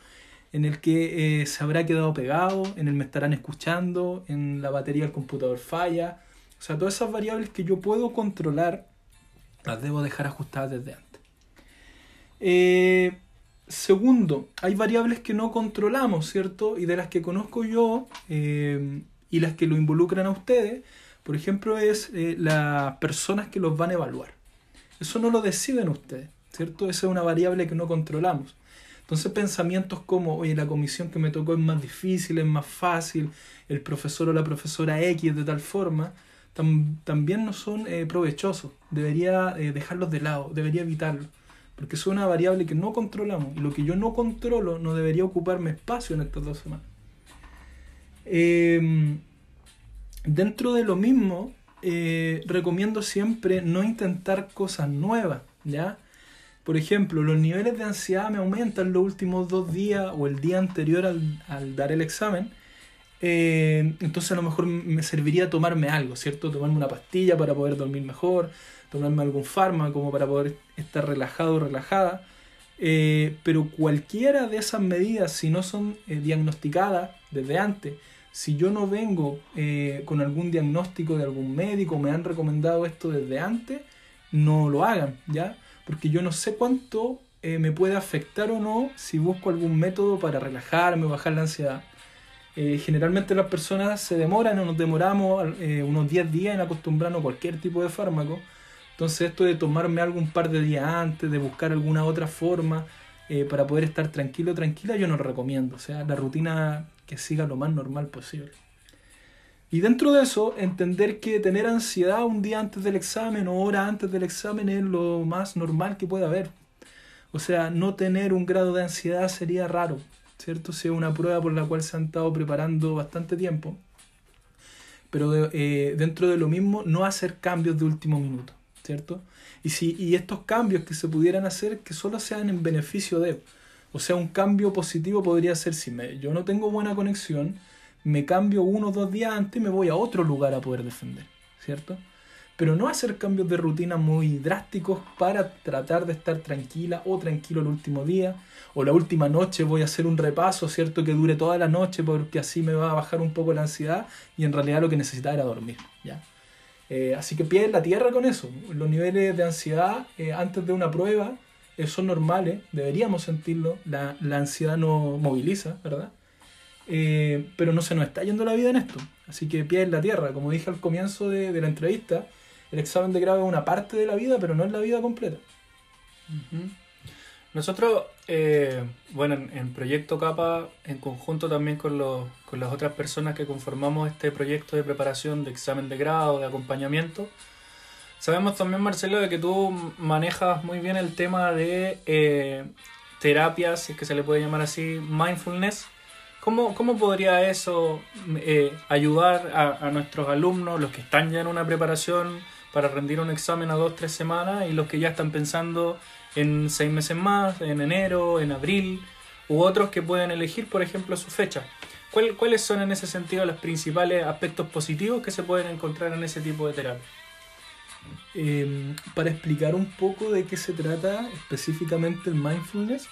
En 0.52 0.64
el 0.64 0.80
que 0.80 1.42
eh, 1.42 1.46
se 1.46 1.64
habrá 1.64 1.86
quedado 1.86 2.14
pegado, 2.14 2.62
en 2.76 2.86
el 2.86 2.94
me 2.94 3.04
estarán 3.04 3.32
escuchando, 3.32 4.24
en 4.28 4.62
la 4.62 4.70
batería 4.70 5.02
del 5.02 5.12
computador 5.12 5.58
falla. 5.58 6.20
O 6.58 6.62
sea, 6.62 6.76
todas 6.76 6.94
esas 6.94 7.10
variables 7.12 7.50
que 7.50 7.64
yo 7.64 7.80
puedo 7.80 8.12
controlar 8.12 8.88
las 9.64 9.82
debo 9.82 10.02
dejar 10.02 10.26
ajustadas 10.26 10.70
desde 10.70 10.94
antes. 10.94 11.20
Eh, 12.40 13.18
segundo, 13.66 14.48
hay 14.62 14.74
variables 14.74 15.20
que 15.20 15.34
no 15.34 15.52
controlamos, 15.52 16.30
¿cierto? 16.30 16.78
Y 16.78 16.86
de 16.86 16.96
las 16.96 17.08
que 17.08 17.22
conozco 17.22 17.64
yo 17.64 18.08
eh, 18.28 19.02
y 19.30 19.40
las 19.40 19.54
que 19.54 19.66
lo 19.66 19.76
involucran 19.76 20.26
a 20.26 20.30
ustedes, 20.30 20.82
por 21.22 21.36
ejemplo, 21.36 21.78
es 21.78 22.10
eh, 22.14 22.36
las 22.38 22.96
personas 22.96 23.48
que 23.48 23.60
los 23.60 23.76
van 23.76 23.90
a 23.90 23.94
evaluar. 23.94 24.32
Eso 25.00 25.18
no 25.18 25.30
lo 25.30 25.42
deciden 25.42 25.88
ustedes, 25.88 26.30
¿cierto? 26.52 26.88
Esa 26.88 27.06
es 27.06 27.10
una 27.10 27.22
variable 27.22 27.66
que 27.66 27.74
no 27.74 27.86
controlamos. 27.86 28.54
Entonces 29.02 29.32
pensamientos 29.32 30.00
como, 30.00 30.36
oye, 30.36 30.54
la 30.54 30.66
comisión 30.66 31.10
que 31.10 31.18
me 31.18 31.30
tocó 31.30 31.54
es 31.54 31.58
más 31.58 31.80
difícil, 31.80 32.38
es 32.38 32.44
más 32.44 32.66
fácil, 32.66 33.30
el 33.68 33.80
profesor 33.80 34.28
o 34.28 34.32
la 34.32 34.44
profesora 34.44 35.00
X 35.02 35.34
de 35.34 35.44
tal 35.44 35.60
forma, 35.60 36.12
también 37.04 37.44
no 37.44 37.52
son 37.52 37.86
provechosos. 38.08 38.72
Debería 38.90 39.54
dejarlos 39.54 40.10
de 40.10 40.20
lado, 40.20 40.50
debería 40.54 40.82
evitarlos 40.82 41.28
porque 41.78 41.94
es 41.94 42.06
una 42.08 42.26
variable 42.26 42.66
que 42.66 42.74
no 42.74 42.92
controlamos 42.92 43.56
y 43.56 43.60
lo 43.60 43.72
que 43.72 43.84
yo 43.84 43.94
no 43.94 44.12
controlo 44.12 44.80
no 44.80 44.94
debería 44.94 45.24
ocuparme 45.24 45.70
espacio 45.70 46.16
en 46.16 46.22
estas 46.22 46.44
dos 46.44 46.58
semanas. 46.58 46.84
Em, 48.24 49.20
dentro 50.24 50.72
de 50.74 50.82
lo 50.82 50.96
mismo, 50.96 51.52
eh, 51.82 52.42
recomiendo 52.46 53.00
siempre 53.00 53.62
no 53.62 53.84
intentar 53.84 54.48
cosas 54.52 54.88
nuevas, 54.88 55.42
¿ya? 55.62 55.98
Por 56.64 56.76
ejemplo, 56.76 57.22
los 57.22 57.38
niveles 57.38 57.78
de 57.78 57.84
ansiedad 57.84 58.28
me 58.28 58.38
aumentan 58.38 58.92
los 58.92 59.04
últimos 59.04 59.48
dos 59.48 59.72
días 59.72 60.10
o 60.12 60.26
el 60.26 60.40
día 60.40 60.58
anterior 60.58 61.06
al, 61.06 61.76
dar 61.76 61.92
el 61.92 62.02
examen 62.02 62.50
eh, 63.20 63.94
entonces 64.00 64.32
a 64.32 64.36
lo 64.36 64.42
mejor 64.42 64.66
me 64.66 65.02
serviría 65.02 65.50
tomarme 65.50 65.88
algo, 65.88 66.16
¿cierto? 66.16 66.50
Tomarme 66.50 66.76
una 66.76 66.88
pastilla 66.88 67.36
para 67.36 67.54
poder 67.54 67.76
dormir 67.76 68.02
mejor, 68.02 68.50
tomarme 68.90 69.22
algún 69.22 69.44
fármaco 69.44 69.94
como 69.94 70.10
para 70.12 70.26
poder 70.26 70.56
estar 70.76 71.06
relajado 71.06 71.56
o 71.56 71.60
relajada. 71.60 72.24
Eh, 72.78 73.36
pero 73.42 73.68
cualquiera 73.70 74.46
de 74.46 74.58
esas 74.58 74.80
medidas, 74.80 75.32
si 75.32 75.50
no 75.50 75.62
son 75.62 75.96
eh, 76.06 76.20
diagnosticadas 76.20 77.10
desde 77.30 77.58
antes, 77.58 77.94
si 78.30 78.56
yo 78.56 78.70
no 78.70 78.86
vengo 78.86 79.40
con 80.04 80.20
algún 80.20 80.52
diagnóstico 80.52 81.16
de 81.16 81.24
algún 81.24 81.56
médico, 81.56 81.98
me 81.98 82.12
han 82.12 82.22
recomendado 82.22 82.86
esto 82.86 83.10
desde 83.10 83.40
antes, 83.40 83.80
no 84.30 84.68
lo 84.68 84.84
hagan, 84.84 85.18
¿ya? 85.26 85.56
Porque 85.84 86.08
yo 86.10 86.22
no 86.22 86.30
sé 86.30 86.54
cuánto 86.54 87.18
me 87.42 87.72
puede 87.72 87.96
afectar 87.96 88.52
o 88.52 88.60
no 88.60 88.90
si 88.94 89.18
busco 89.18 89.50
algún 89.50 89.76
método 89.76 90.20
para 90.20 90.38
relajarme 90.38 91.06
o 91.06 91.08
bajar 91.08 91.32
la 91.32 91.40
ansiedad. 91.40 91.82
Eh, 92.60 92.76
generalmente 92.84 93.36
las 93.36 93.46
personas 93.46 94.00
se 94.00 94.16
demoran 94.16 94.58
o 94.58 94.64
nos 94.64 94.76
demoramos 94.76 95.54
eh, 95.60 95.80
unos 95.84 96.10
10 96.10 96.32
días 96.32 96.56
en 96.56 96.60
acostumbrarnos 96.60 97.20
a 97.20 97.22
cualquier 97.22 97.60
tipo 97.60 97.84
de 97.84 97.88
fármaco. 97.88 98.40
Entonces 98.90 99.30
esto 99.30 99.44
de 99.44 99.54
tomarme 99.54 100.00
algo 100.00 100.18
un 100.18 100.28
par 100.32 100.50
de 100.50 100.60
días 100.60 100.84
antes, 100.84 101.30
de 101.30 101.38
buscar 101.38 101.70
alguna 101.70 102.04
otra 102.04 102.26
forma 102.26 102.84
eh, 103.28 103.44
para 103.44 103.64
poder 103.64 103.84
estar 103.84 104.08
tranquilo 104.08 104.54
tranquila, 104.54 104.96
yo 104.96 105.06
no 105.06 105.16
lo 105.16 105.22
recomiendo. 105.22 105.76
O 105.76 105.78
sea, 105.78 106.02
la 106.02 106.16
rutina 106.16 106.88
que 107.06 107.16
siga 107.16 107.46
lo 107.46 107.54
más 107.54 107.72
normal 107.72 108.08
posible. 108.08 108.50
Y 109.70 109.78
dentro 109.78 110.10
de 110.10 110.24
eso, 110.24 110.56
entender 110.58 111.20
que 111.20 111.38
tener 111.38 111.64
ansiedad 111.64 112.24
un 112.24 112.42
día 112.42 112.58
antes 112.58 112.82
del 112.82 112.96
examen 112.96 113.46
o 113.46 113.54
hora 113.60 113.86
antes 113.86 114.10
del 114.10 114.24
examen 114.24 114.68
es 114.68 114.82
lo 114.82 115.24
más 115.24 115.56
normal 115.56 115.96
que 115.96 116.08
puede 116.08 116.24
haber. 116.24 116.50
O 117.30 117.38
sea, 117.38 117.70
no 117.70 117.94
tener 117.94 118.32
un 118.32 118.46
grado 118.46 118.72
de 118.72 118.82
ansiedad 118.82 119.28
sería 119.28 119.68
raro. 119.68 119.98
¿Cierto? 120.38 120.72
Sea 120.72 120.92
una 120.92 121.12
prueba 121.12 121.40
por 121.40 121.52
la 121.52 121.64
cual 121.64 121.82
se 121.82 121.96
han 121.96 122.06
estado 122.06 122.32
preparando 122.32 122.94
bastante 122.94 123.36
tiempo. 123.36 123.76
Pero 125.10 125.50
eh, 125.52 125.94
dentro 125.96 126.28
de 126.28 126.36
lo 126.36 126.48
mismo, 126.48 126.82
no 126.84 127.04
hacer 127.04 127.38
cambios 127.40 127.78
de 127.78 127.84
último 127.84 128.20
minuto, 128.20 128.52
¿cierto? 128.84 129.22
Y, 129.62 129.70
si, 129.70 129.96
y 129.98 130.14
estos 130.14 130.40
cambios 130.40 130.84
que 130.84 130.94
se 130.94 131.08
pudieran 131.08 131.46
hacer, 131.46 131.80
que 131.80 131.94
solo 131.94 132.20
sean 132.20 132.48
en 132.48 132.62
beneficio 132.62 133.18
de... 133.18 133.40
O 133.92 133.98
sea, 133.98 134.16
un 134.16 134.28
cambio 134.28 134.72
positivo 134.72 135.22
podría 135.22 135.54
ser 135.54 135.74
si 135.74 135.90
me, 135.90 136.18
yo 136.18 136.34
no 136.34 136.44
tengo 136.44 136.70
buena 136.70 136.94
conexión, 136.94 137.56
me 138.04 138.26
cambio 138.26 138.62
uno 138.62 138.88
o 138.88 138.92
dos 138.92 139.10
días 139.10 139.32
antes 139.32 139.60
y 139.60 139.64
me 139.64 139.70
voy 139.70 139.88
a 139.88 139.94
otro 139.94 140.24
lugar 140.24 140.52
a 140.54 140.60
poder 140.60 140.82
defender, 140.84 141.24
¿cierto? 141.64 141.96
Pero 142.58 142.74
no 142.74 142.88
hacer 142.88 143.18
cambios 143.18 143.48
de 143.48 143.56
rutina 143.56 143.96
muy 143.96 144.38
drásticos 144.38 144.98
para 145.16 145.54
tratar 145.62 146.06
de 146.06 146.14
estar 146.14 146.38
tranquila 146.38 147.02
o 147.04 147.16
tranquilo 147.16 147.60
el 147.60 147.68
último 147.68 148.04
día 148.04 148.34
o 148.74 148.82
la 148.82 148.92
última 148.92 149.28
noche 149.28 149.62
voy 149.62 149.82
a 149.82 149.84
hacer 149.84 150.08
un 150.08 150.18
repaso, 150.18 150.68
¿cierto? 150.68 151.04
Que 151.04 151.14
dure 151.14 151.36
toda 151.36 151.56
la 151.56 151.68
noche 151.68 152.02
porque 152.02 152.40
así 152.40 152.62
me 152.62 152.74
va 152.74 152.90
a 152.90 152.94
bajar 152.94 153.20
un 153.20 153.32
poco 153.32 153.52
la 153.52 153.62
ansiedad 153.62 154.08
y 154.36 154.44
en 154.44 154.52
realidad 154.52 154.80
lo 154.80 154.88
que 154.88 154.96
necesitaba 154.96 155.36
era 155.36 155.44
dormir, 155.44 155.76
¿ya? 156.02 156.20
Eh, 156.90 157.14
así 157.16 157.36
que 157.36 157.44
pie 157.44 157.66
en 157.66 157.70
la 157.70 157.80
tierra 157.80 158.10
con 158.10 158.24
eso. 158.24 158.50
Los 158.74 158.90
niveles 158.90 159.36
de 159.36 159.44
ansiedad 159.44 160.08
eh, 160.18 160.32
antes 160.32 160.66
de 160.66 160.72
una 160.72 160.90
prueba 160.90 161.36
eh, 161.76 161.86
son 161.86 162.08
normales, 162.08 162.62
deberíamos 162.72 163.22
sentirlo, 163.22 163.78
la, 163.84 164.16
ansiedad 164.32 164.76
no 164.76 165.16
moviliza, 165.16 165.76
¿verdad? 165.84 166.10
pero 167.56 167.74
no 167.74 167.82
se 167.82 167.94
nos 167.94 168.06
está 168.06 168.24
yendo 168.24 168.44
la 168.44 168.54
vida 168.54 168.70
en 168.70 168.76
esto. 168.76 168.98
Así 169.28 169.46
que 169.46 169.62
pie 169.62 169.82
en 169.82 169.92
la 169.92 170.00
tierra, 170.00 170.32
como 170.32 170.50
dije 170.50 170.70
al 170.70 170.80
comienzo 170.80 171.28
de 171.28 171.60
la 171.60 171.68
entrevista, 171.68 172.26
el 172.70 172.78
examen 172.78 173.12
de 173.12 173.20
grado 173.20 173.40
es 173.40 173.44
una 173.44 173.64
parte 173.64 173.96
de 173.96 174.06
la 174.06 174.14
vida, 174.14 174.38
pero 174.40 174.54
no 174.54 174.64
es 174.64 174.72
la 174.72 174.80
vida 174.80 175.00
completa. 175.00 175.38
Nosotros, 177.54 178.04
eh, 178.26 178.84
bueno, 179.10 179.34
en, 179.34 179.72
Proyecto 179.72 180.18
Capa, 180.18 180.68
en 180.84 180.98
conjunto 180.98 181.48
también 181.48 181.78
con, 181.78 181.96
los, 181.96 182.26
con 182.44 182.60
las 182.60 182.72
otras 182.72 182.92
personas 182.92 183.34
que 183.34 183.46
conformamos 183.46 184.10
este 184.10 184.30
proyecto 184.30 184.76
de 184.76 184.84
preparación 184.84 185.44
de 185.44 185.50
examen 185.50 185.88
de 185.88 185.96
grado, 185.96 186.38
de 186.38 186.46
acompañamiento, 186.46 187.28
sabemos 188.18 188.56
también, 188.56 188.82
Marcelo, 188.82 189.18
de 189.18 189.28
que 189.28 189.38
tú 189.38 189.70
manejas 189.96 190.62
muy 190.62 190.78
bien 190.80 190.96
el 190.96 191.14
tema 191.14 191.52
de 191.52 191.98
eh, 192.04 192.64
terapias, 193.20 193.82
si 193.82 193.92
es 193.92 193.98
que 193.98 194.04
se 194.04 194.14
le 194.14 194.22
puede 194.22 194.42
llamar 194.42 194.60
así, 194.60 195.00
mindfulness. 195.08 195.86
¿Cómo, 196.40 196.74
cómo 196.74 196.96
podría 196.96 197.48
eso 197.48 198.00
eh, 198.36 198.72
ayudar 198.88 199.50
a, 199.54 199.86
a 199.86 199.90
nuestros 199.90 200.28
alumnos, 200.28 200.80
los 200.80 200.92
que 200.92 201.00
están 201.00 201.30
ya 201.32 201.40
en 201.40 201.46
una 201.46 201.66
preparación? 201.66 202.40
Para 202.72 202.88
rendir 202.88 203.20
un 203.20 203.30
examen 203.30 203.70
a 203.70 203.74
dos, 203.74 203.96
tres 203.96 204.12
semanas 204.12 204.66
y 204.68 204.72
los 204.72 204.88
que 204.88 204.98
ya 204.98 205.08
están 205.08 205.30
pensando 205.30 205.98
en 206.34 206.70
seis 206.70 206.90
meses 206.90 207.16
más, 207.16 207.60
en 207.60 207.80
enero, 207.80 208.40
en 208.40 208.52
abril, 208.52 209.00
u 209.48 209.62
otros 209.62 209.90
que 209.90 210.02
pueden 210.02 210.30
elegir, 210.30 210.68
por 210.68 210.82
ejemplo, 210.82 211.16
su 211.16 211.30
fecha. 211.30 211.64
¿Cuáles 212.10 212.62
son 212.62 212.82
en 212.82 212.92
ese 212.92 213.06
sentido 213.06 213.44
los 213.44 213.58
principales 213.58 214.26
aspectos 214.26 214.68
positivos 214.68 215.22
que 215.22 215.30
se 215.30 215.42
pueden 215.42 215.68
encontrar 215.68 216.12
en 216.12 216.24
ese 216.24 216.40
tipo 216.40 216.66
de 216.66 216.72
terapia? 216.72 217.04
Em, 218.34 218.94
para 219.14 219.30
explicar 219.30 219.74
un 219.74 219.86
poco 219.86 220.30
de 220.30 220.44
qué 220.44 220.56
se 220.56 220.72
trata 220.72 221.28
específicamente 221.34 222.30
el 222.30 222.36
mindfulness, 222.36 223.08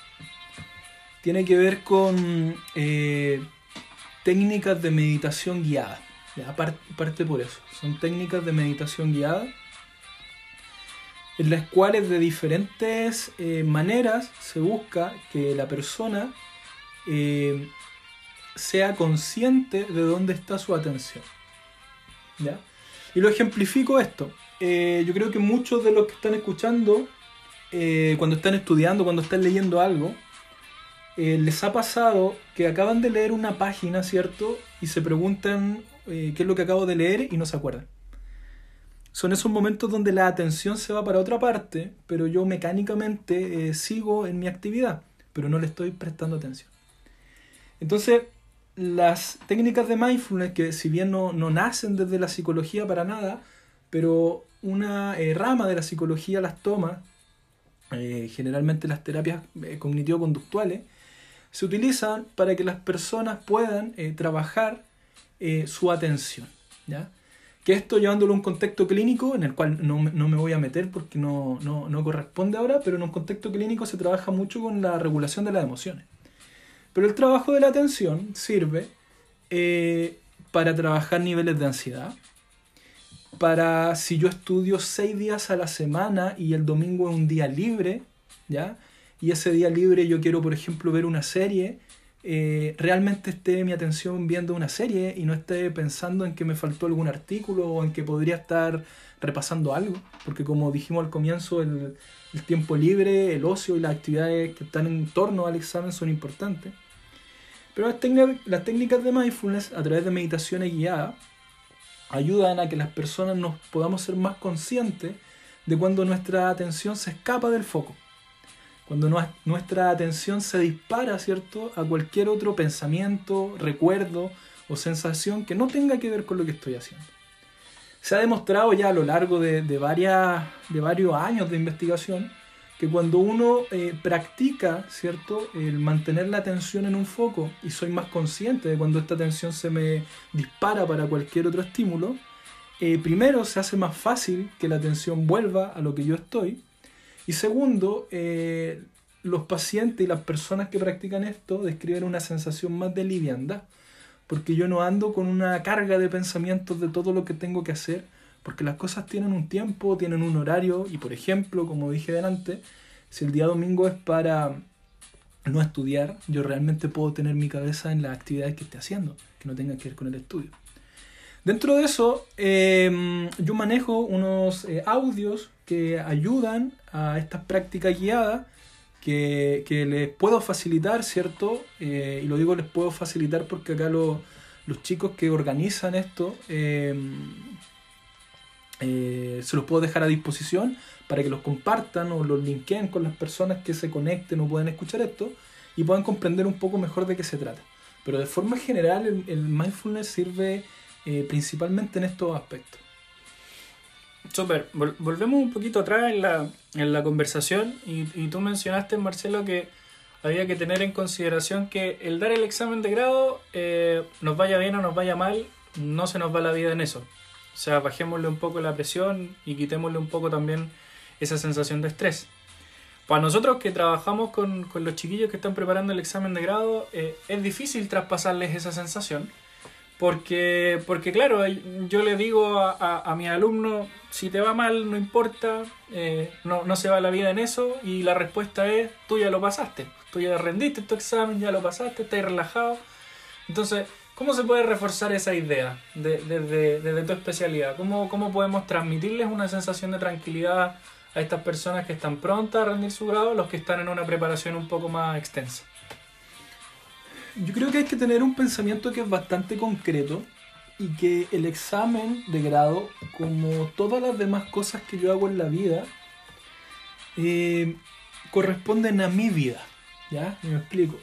tiene 1.22 1.44
que 1.44 1.56
ver 1.56 1.82
con 1.82 2.54
eh, 2.74 3.42
técnicas 4.22 4.80
de 4.80 4.90
meditación 4.90 5.62
guiada. 5.62 6.00
Aparte 6.44 7.24
por 7.24 7.40
eso, 7.40 7.60
son 7.80 7.98
técnicas 7.98 8.44
de 8.44 8.52
meditación 8.52 9.12
guiada 9.12 9.46
en 11.38 11.50
las 11.50 11.66
cuales 11.68 12.08
de 12.08 12.18
diferentes 12.18 13.32
eh, 13.38 13.62
maneras 13.64 14.30
se 14.40 14.60
busca 14.60 15.12
que 15.32 15.54
la 15.54 15.68
persona 15.68 16.32
eh, 17.06 17.68
sea 18.54 18.94
consciente 18.94 19.84
de 19.84 20.02
dónde 20.02 20.32
está 20.32 20.58
su 20.58 20.74
atención. 20.74 21.22
Y 23.14 23.20
lo 23.20 23.28
ejemplifico 23.28 23.98
esto. 23.98 24.30
Eh, 24.60 25.04
yo 25.06 25.12
creo 25.12 25.30
que 25.30 25.38
muchos 25.38 25.84
de 25.84 25.92
los 25.92 26.06
que 26.06 26.14
están 26.14 26.34
escuchando, 26.34 27.06
cuando 28.16 28.36
están 28.36 28.54
estudiando, 28.54 29.04
cuando 29.04 29.20
están 29.20 29.42
leyendo 29.42 29.80
algo, 29.80 30.14
les 31.16 31.62
ha 31.64 31.72
pasado 31.74 32.34
que 32.54 32.66
acaban 32.66 33.02
de 33.02 33.10
leer 33.10 33.32
una 33.32 33.58
página, 33.58 34.02
¿cierto? 34.02 34.58
Y 34.80 34.86
se 34.86 35.02
preguntan, 35.02 35.82
eh, 36.06 36.34
qué 36.36 36.42
es 36.42 36.46
lo 36.46 36.54
que 36.54 36.62
acabo 36.62 36.86
de 36.86 36.96
leer 36.96 37.32
y 37.32 37.36
no 37.36 37.46
se 37.46 37.56
acuerdan. 37.56 37.86
Son 39.12 39.32
esos 39.32 39.50
momentos 39.50 39.90
donde 39.90 40.12
la 40.12 40.26
atención 40.26 40.76
se 40.76 40.92
va 40.92 41.04
para 41.04 41.18
otra 41.18 41.38
parte, 41.38 41.92
pero 42.06 42.26
yo 42.26 42.44
mecánicamente 42.44 43.68
eh, 43.68 43.74
sigo 43.74 44.26
en 44.26 44.38
mi 44.38 44.46
actividad, 44.46 45.02
pero 45.32 45.48
no 45.48 45.58
le 45.58 45.66
estoy 45.66 45.90
prestando 45.90 46.36
atención. 46.36 46.68
Entonces, 47.80 48.22
las 48.76 49.38
técnicas 49.46 49.88
de 49.88 49.96
mindfulness, 49.96 50.52
que 50.52 50.72
si 50.72 50.88
bien 50.88 51.10
no, 51.10 51.32
nacen 51.32 51.96
desde 51.96 52.18
la 52.18 52.28
psicología 52.28 52.86
para 52.86 53.04
nada, 53.04 53.42
pero 53.90 54.44
una 54.62 55.18
eh, 55.18 55.34
rama 55.34 55.66
de 55.66 55.76
la 55.76 55.82
psicología 55.82 56.40
las 56.40 56.62
toma, 56.62 57.02
generalmente 57.90 58.88
las 58.88 59.04
terapias 59.04 59.42
cognitivo-conductuales, 59.78 60.82
se 61.52 61.64
utilizan 61.64 62.26
para 62.34 62.56
que 62.56 62.64
las 62.64 62.80
personas 62.80 63.38
puedan 63.44 63.94
trabajar 64.16 64.82
eh, 65.40 65.66
su 65.66 65.90
atención. 65.90 66.46
¿ya? 66.86 67.10
Que 67.64 67.72
esto 67.72 67.98
llevándolo 67.98 68.32
a 68.32 68.36
un 68.36 68.42
contexto 68.42 68.86
clínico, 68.86 69.34
en 69.34 69.42
el 69.42 69.54
cual 69.54 69.78
no, 69.86 69.98
me 69.98 70.36
voy 70.36 70.52
a 70.52 70.58
meter 70.58 70.90
porque 70.90 71.18
no, 71.18 71.58
corresponde 72.04 72.58
ahora, 72.58 72.80
pero 72.84 72.96
en 72.96 73.02
un 73.02 73.10
contexto 73.10 73.50
clínico 73.50 73.86
se 73.86 73.96
trabaja 73.96 74.30
mucho 74.30 74.60
con 74.60 74.80
la 74.80 74.98
regulación 74.98 75.44
de 75.44 75.52
las 75.52 75.64
emociones. 75.64 76.04
Pero 76.92 77.06
el 77.06 77.14
trabajo 77.14 77.52
de 77.52 77.60
la 77.60 77.68
atención 77.68 78.30
sirve 78.34 78.88
eh, 79.50 80.18
para 80.52 80.74
trabajar 80.74 81.20
niveles 81.20 81.58
de 81.58 81.66
ansiedad, 81.66 82.14
para 83.38 83.94
si 83.96 84.16
yo 84.16 84.28
estudio 84.28 84.78
seis 84.78 85.18
días 85.18 85.50
a 85.50 85.56
la 85.56 85.66
semana 85.66 86.34
y 86.38 86.54
el 86.54 86.64
domingo 86.64 87.10
es 87.10 87.16
un 87.16 87.28
día 87.28 87.48
libre, 87.48 88.02
¿ya? 88.48 88.78
Y 89.20 89.30
ese 89.30 89.50
día 89.50 89.68
libre 89.70 90.06
yo 90.06 90.20
quiero, 90.20 90.40
por 90.40 90.54
ejemplo, 90.54 90.92
ver 90.92 91.04
una 91.04 91.22
serie 91.22 91.78
eh, 92.28 92.74
realmente 92.76 93.30
esté 93.30 93.62
mi 93.62 93.70
atención 93.70 94.26
viendo 94.26 94.52
una 94.52 94.68
serie 94.68 95.14
y 95.16 95.22
no 95.22 95.32
esté 95.32 95.70
pensando 95.70 96.24
en 96.24 96.34
que 96.34 96.44
me 96.44 96.56
faltó 96.56 96.86
algún 96.86 97.06
artículo 97.06 97.68
o 97.68 97.84
en 97.84 97.92
que 97.92 98.02
podría 98.02 98.34
estar 98.34 98.82
repasando 99.20 99.76
algo, 99.76 99.94
porque 100.24 100.42
como 100.42 100.72
dijimos 100.72 101.04
al 101.04 101.10
comienzo, 101.10 101.62
el, 101.62 101.96
tiempo 102.44 102.76
libre, 102.76 103.36
el 103.36 103.44
ocio 103.44 103.76
y 103.76 103.80
las 103.80 103.94
actividades 103.94 104.56
que 104.56 104.64
están 104.64 104.88
en 104.88 105.06
torno 105.06 105.46
al 105.46 105.54
examen 105.54 105.92
son 105.92 106.08
importantes. 106.08 106.72
Pero 107.76 107.86
las, 107.88 107.96
las 108.44 108.64
técnicas 108.64 109.04
de 109.04 109.12
mindfulness 109.12 109.72
a 109.72 109.82
través 109.84 110.04
de 110.04 110.10
meditaciones 110.10 110.72
guiadas 110.72 111.14
ayudan 112.10 112.58
a 112.58 112.68
que 112.68 112.74
las 112.74 112.88
personas 112.88 113.36
nos 113.36 113.54
podamos 113.70 114.02
ser 114.02 114.16
más 114.16 114.36
conscientes 114.38 115.12
de 115.64 115.78
cuando 115.78 116.04
nuestra 116.04 116.50
atención 116.50 116.96
se 116.96 117.10
escapa 117.10 117.50
del 117.50 117.62
foco 117.62 117.94
cuando 118.86 119.10
nuestra 119.44 119.90
atención 119.90 120.40
se 120.40 120.58
dispara, 120.58 121.18
¿cierto?, 121.18 121.72
a 121.76 121.82
cualquier 121.82 122.28
otro 122.28 122.54
pensamiento, 122.54 123.54
recuerdo 123.58 124.30
o 124.68 124.76
sensación 124.76 125.44
que 125.44 125.54
no 125.54 125.66
tenga 125.66 125.98
que 125.98 126.10
ver 126.10 126.24
con 126.24 126.38
lo 126.38 126.44
que 126.44 126.52
estoy 126.52 126.76
haciendo. 126.76 127.06
Se 128.00 128.14
ha 128.14 128.18
demostrado 128.18 128.72
ya 128.72 128.90
a 128.90 128.92
lo 128.92 129.02
largo 129.02 129.40
de, 129.40 129.78
varias, 129.78 130.44
de 130.68 130.80
varios 130.80 131.14
años 131.14 131.50
de 131.50 131.56
investigación 131.56 132.30
que 132.78 132.88
cuando 132.88 133.18
uno 133.18 133.60
eh, 133.70 133.94
practica, 134.00 134.84
¿cierto? 134.88 135.48
El 135.54 135.78
mantener 135.78 136.28
la 136.28 136.38
atención 136.38 136.84
en 136.84 136.94
un 136.94 137.06
foco 137.06 137.50
y 137.62 137.70
soy 137.70 137.90
más 137.90 138.06
consciente 138.06 138.68
de 138.68 138.76
cuando 138.76 138.98
esta 138.98 139.14
atención 139.14 139.52
se 139.52 139.70
me 139.70 140.04
dispara 140.32 140.86
para 140.86 141.06
cualquier 141.06 141.46
otro 141.46 141.62
estímulo, 141.62 142.16
eh, 142.78 142.98
primero 143.02 143.44
se 143.44 143.58
hace 143.58 143.76
más 143.76 143.96
fácil 143.96 144.50
que 144.58 144.68
la 144.68 144.76
atención 144.76 145.26
vuelva 145.26 145.68
a 145.68 145.80
lo 145.80 145.94
que 145.94 146.04
yo 146.04 146.14
estoy. 146.14 146.60
Y 147.26 147.32
segundo, 147.32 148.08
eh, 148.10 148.82
los 149.22 149.46
pacientes 149.46 150.04
y 150.04 150.06
las 150.06 150.20
personas 150.20 150.68
que 150.68 150.78
practican 150.78 151.24
esto 151.24 151.58
describen 151.58 152.04
una 152.04 152.20
sensación 152.20 152.72
más 152.78 152.94
de 152.94 153.04
liviandad, 153.04 153.62
porque 154.26 154.54
yo 154.54 154.68
no 154.68 154.82
ando 154.82 155.12
con 155.12 155.26
una 155.26 155.62
carga 155.62 155.98
de 155.98 156.08
pensamientos 156.08 156.80
de 156.80 156.88
todo 156.88 157.12
lo 157.12 157.24
que 157.24 157.34
tengo 157.34 157.64
que 157.64 157.72
hacer, 157.72 158.04
porque 158.42 158.64
las 158.64 158.76
cosas 158.76 159.06
tienen 159.06 159.32
un 159.32 159.48
tiempo, 159.48 159.96
tienen 159.96 160.22
un 160.22 160.36
horario, 160.36 160.86
y 160.90 160.98
por 160.98 161.12
ejemplo, 161.12 161.66
como 161.66 161.90
dije 161.90 162.12
delante, 162.12 162.60
si 163.10 163.24
el 163.24 163.32
día 163.32 163.46
domingo 163.46 163.88
es 163.88 163.94
para 163.94 164.56
no 165.44 165.60
estudiar, 165.60 166.16
yo 166.28 166.42
realmente 166.42 166.88
puedo 166.88 167.12
tener 167.12 167.34
mi 167.34 167.48
cabeza 167.48 167.92
en 167.92 168.02
las 168.02 168.16
actividades 168.16 168.54
que 168.54 168.64
esté 168.64 168.78
haciendo, 168.78 169.16
que 169.38 169.48
no 169.48 169.54
tengan 169.54 169.78
que 169.78 169.88
ver 169.88 169.96
con 169.96 170.08
el 170.08 170.14
estudio. 170.14 170.50
Dentro 171.44 171.76
de 171.76 171.84
eso, 171.84 172.26
em, 172.36 173.30
yo 173.38 173.54
manejo 173.54 174.00
unos 174.00 174.64
eh, 174.64 174.82
audios 174.84 175.50
que 175.66 176.00
ayudan 176.00 176.72
a 176.92 177.18
estas 177.18 177.44
prácticas 177.44 177.98
guiadas 178.00 178.46
que, 179.06 179.86
les 179.88 180.08
puedo 180.08 180.40
facilitar, 180.40 181.04
¿cierto? 181.04 181.64
Eh, 181.78 182.22
y 182.24 182.26
lo 182.26 182.36
digo 182.36 182.56
les 182.56 182.66
puedo 182.66 182.90
facilitar 182.90 183.44
porque 183.46 183.74
acá 183.74 183.88
los 183.88 184.82
chicos 184.82 185.12
que 185.16 185.30
organizan 185.30 185.94
esto 185.94 186.36
em, 186.48 187.32
eh, 188.80 189.40
se 189.44 189.56
los 189.56 189.64
puedo 189.64 189.80
dejar 189.80 190.02
a 190.02 190.06
disposición 190.06 190.76
para 191.06 191.22
que 191.22 191.30
los 191.30 191.40
compartan 191.40 192.10
o 192.10 192.24
los 192.24 192.42
linkeen 192.42 192.88
con 192.88 193.04
las 193.04 193.14
personas 193.14 193.62
que 193.62 193.74
se 193.74 193.90
conecten 193.90 194.40
o 194.40 194.48
puedan 194.48 194.68
escuchar 194.68 195.00
esto 195.02 195.30
y 195.76 195.84
puedan 195.84 196.02
comprender 196.02 196.46
un 196.46 196.58
poco 196.58 196.78
mejor 196.78 197.06
de 197.06 197.16
qué 197.16 197.22
se 197.22 197.36
trata. 197.36 197.62
Pero 198.04 198.18
de 198.18 198.26
forma 198.26 198.56
general 198.56 199.06
el, 199.06 199.42
mindfulness 199.42 200.08
sirve 200.08 200.64
eh, 201.04 201.24
principalmente 201.28 201.98
en 201.98 202.06
estos 202.06 202.36
aspectos. 202.36 202.80
Super, 204.32 204.68
volvemos 204.72 205.40
un 205.40 205.52
poquito 205.52 205.80
atrás 205.80 206.12
en 206.12 206.22
la, 206.22 206.48
en 206.74 206.92
la 206.92 207.02
conversación 207.02 207.74
y, 207.86 208.04
tú 208.28 208.40
mencionaste, 208.40 208.96
Marcelo, 208.96 209.44
que 209.44 209.68
había 210.22 210.46
que 210.46 210.56
tener 210.56 210.82
en 210.82 210.92
consideración 210.92 211.68
que 211.68 211.98
el 212.02 212.18
dar 212.18 212.32
el 212.32 212.44
examen 212.44 212.82
de 212.82 212.90
grado, 212.90 213.40
eh, 213.52 214.02
nos 214.20 214.36
vaya 214.36 214.58
bien 214.58 214.74
o 214.74 214.82
nos 214.82 214.94
vaya 214.94 215.16
mal, 215.16 215.46
no 215.76 216.06
se 216.06 216.18
nos 216.18 216.34
va 216.34 216.40
la 216.40 216.52
vida 216.52 216.72
en 216.72 216.80
eso. 216.80 217.00
O 217.54 217.58
sea, 217.58 217.80
bajémosle 217.80 218.28
un 218.28 218.36
poco 218.36 218.60
la 218.60 218.74
presión 218.74 219.34
y 219.46 219.54
quitémosle 219.54 219.98
un 219.98 220.08
poco 220.08 220.28
también 220.30 220.70
esa 221.20 221.38
sensación 221.38 221.80
de 221.80 221.88
estrés. 221.88 222.26
Para 223.06 223.22
nosotros 223.22 223.58
que 223.58 223.70
trabajamos 223.70 224.30
con, 224.30 224.64
con 224.64 224.84
los 224.84 224.96
chiquillos 224.96 225.30
que 225.30 225.36
están 225.36 225.54
preparando 225.54 225.92
el 225.92 226.00
examen 226.00 226.34
de 226.34 226.42
grado, 226.42 226.88
eh, 226.92 227.16
es 227.28 227.42
difícil 227.42 227.88
traspasarles 227.88 228.54
esa 228.54 228.72
sensación. 228.72 229.30
Porque, 229.98 230.82
porque 230.86 231.10
claro, 231.10 231.46
yo 231.46 232.02
le 232.02 232.16
digo 232.16 232.58
a, 232.58 233.00
a, 233.00 233.16
mi 233.16 233.28
alumno, 233.28 233.88
si 234.10 234.28
te 234.28 234.40
va 234.40 234.52
mal, 234.52 234.90
no 234.90 234.96
importa, 234.96 235.62
eh, 235.90 236.30
no, 236.44 236.64
no 236.64 236.76
se 236.76 236.90
va 236.90 237.00
la 237.00 237.10
vida 237.10 237.30
en 237.30 237.38
eso, 237.38 237.76
y 237.82 238.02
la 238.02 238.12
respuesta 238.12 238.66
es, 238.70 238.90
tú 239.08 239.18
ya 239.18 239.30
lo 239.30 239.40
pasaste, 239.40 239.86
tú 240.12 240.20
ya 240.20 240.36
rendiste 240.36 240.82
tu 240.82 240.94
examen, 240.94 241.40
ya 241.40 241.50
lo 241.50 241.62
pasaste, 241.62 242.02
estás 242.02 242.22
relajado. 242.22 242.76
Entonces, 243.48 243.86
¿Cómo 244.16 244.32
se 244.32 244.44
puede 244.44 244.62
reforzar 244.62 245.12
esa 245.12 245.34
idea 245.34 245.78
desde, 245.94 247.02
tu 247.02 247.12
especialidad? 247.12 247.76
¿Cómo, 247.76 248.08
¿Cómo 248.08 248.32
podemos 248.32 248.66
transmitirles 248.66 249.26
una 249.26 249.46
sensación 249.46 249.90
de 249.90 249.98
tranquilidad 249.98 250.76
a 251.14 251.20
estas 251.20 251.42
personas 251.42 251.86
que 251.86 251.92
están 251.92 252.16
prontas 252.16 252.62
a 252.62 252.70
rendir 252.70 252.90
su 252.90 253.06
grado, 253.06 253.34
los 253.34 253.48
que 253.48 253.58
están 253.58 253.78
en 253.80 253.88
una 253.88 254.06
preparación 254.06 254.56
un 254.56 254.68
poco 254.68 254.88
más 254.88 255.18
extensa? 255.18 255.64
Yo 257.44 257.52
creo 257.52 257.70
que 257.70 257.78
hay 257.78 257.84
que 257.84 257.96
tener 257.96 258.22
un 258.22 258.34
pensamiento 258.34 258.92
que 258.92 259.02
es 259.02 259.08
bastante 259.08 259.56
concreto 259.56 260.22
y 260.78 260.88
que 260.96 261.26
el 261.32 261.46
examen 261.46 262.24
de 262.28 262.42
grado, 262.42 262.88
como 263.16 263.66
todas 263.76 264.02
las 264.02 264.18
demás 264.18 264.44
cosas 264.50 264.82
que 264.82 264.98
yo 264.98 265.12
hago 265.12 265.28
en 265.28 265.38
la 265.38 265.44
vida, 265.44 265.84
eh, 267.16 267.76
corresponden 268.30 269.00
a 269.00 269.08
mi 269.08 269.30
vida. 269.30 269.64
¿Ya? 270.10 270.38
Me 270.42 270.56
explico 270.56 270.98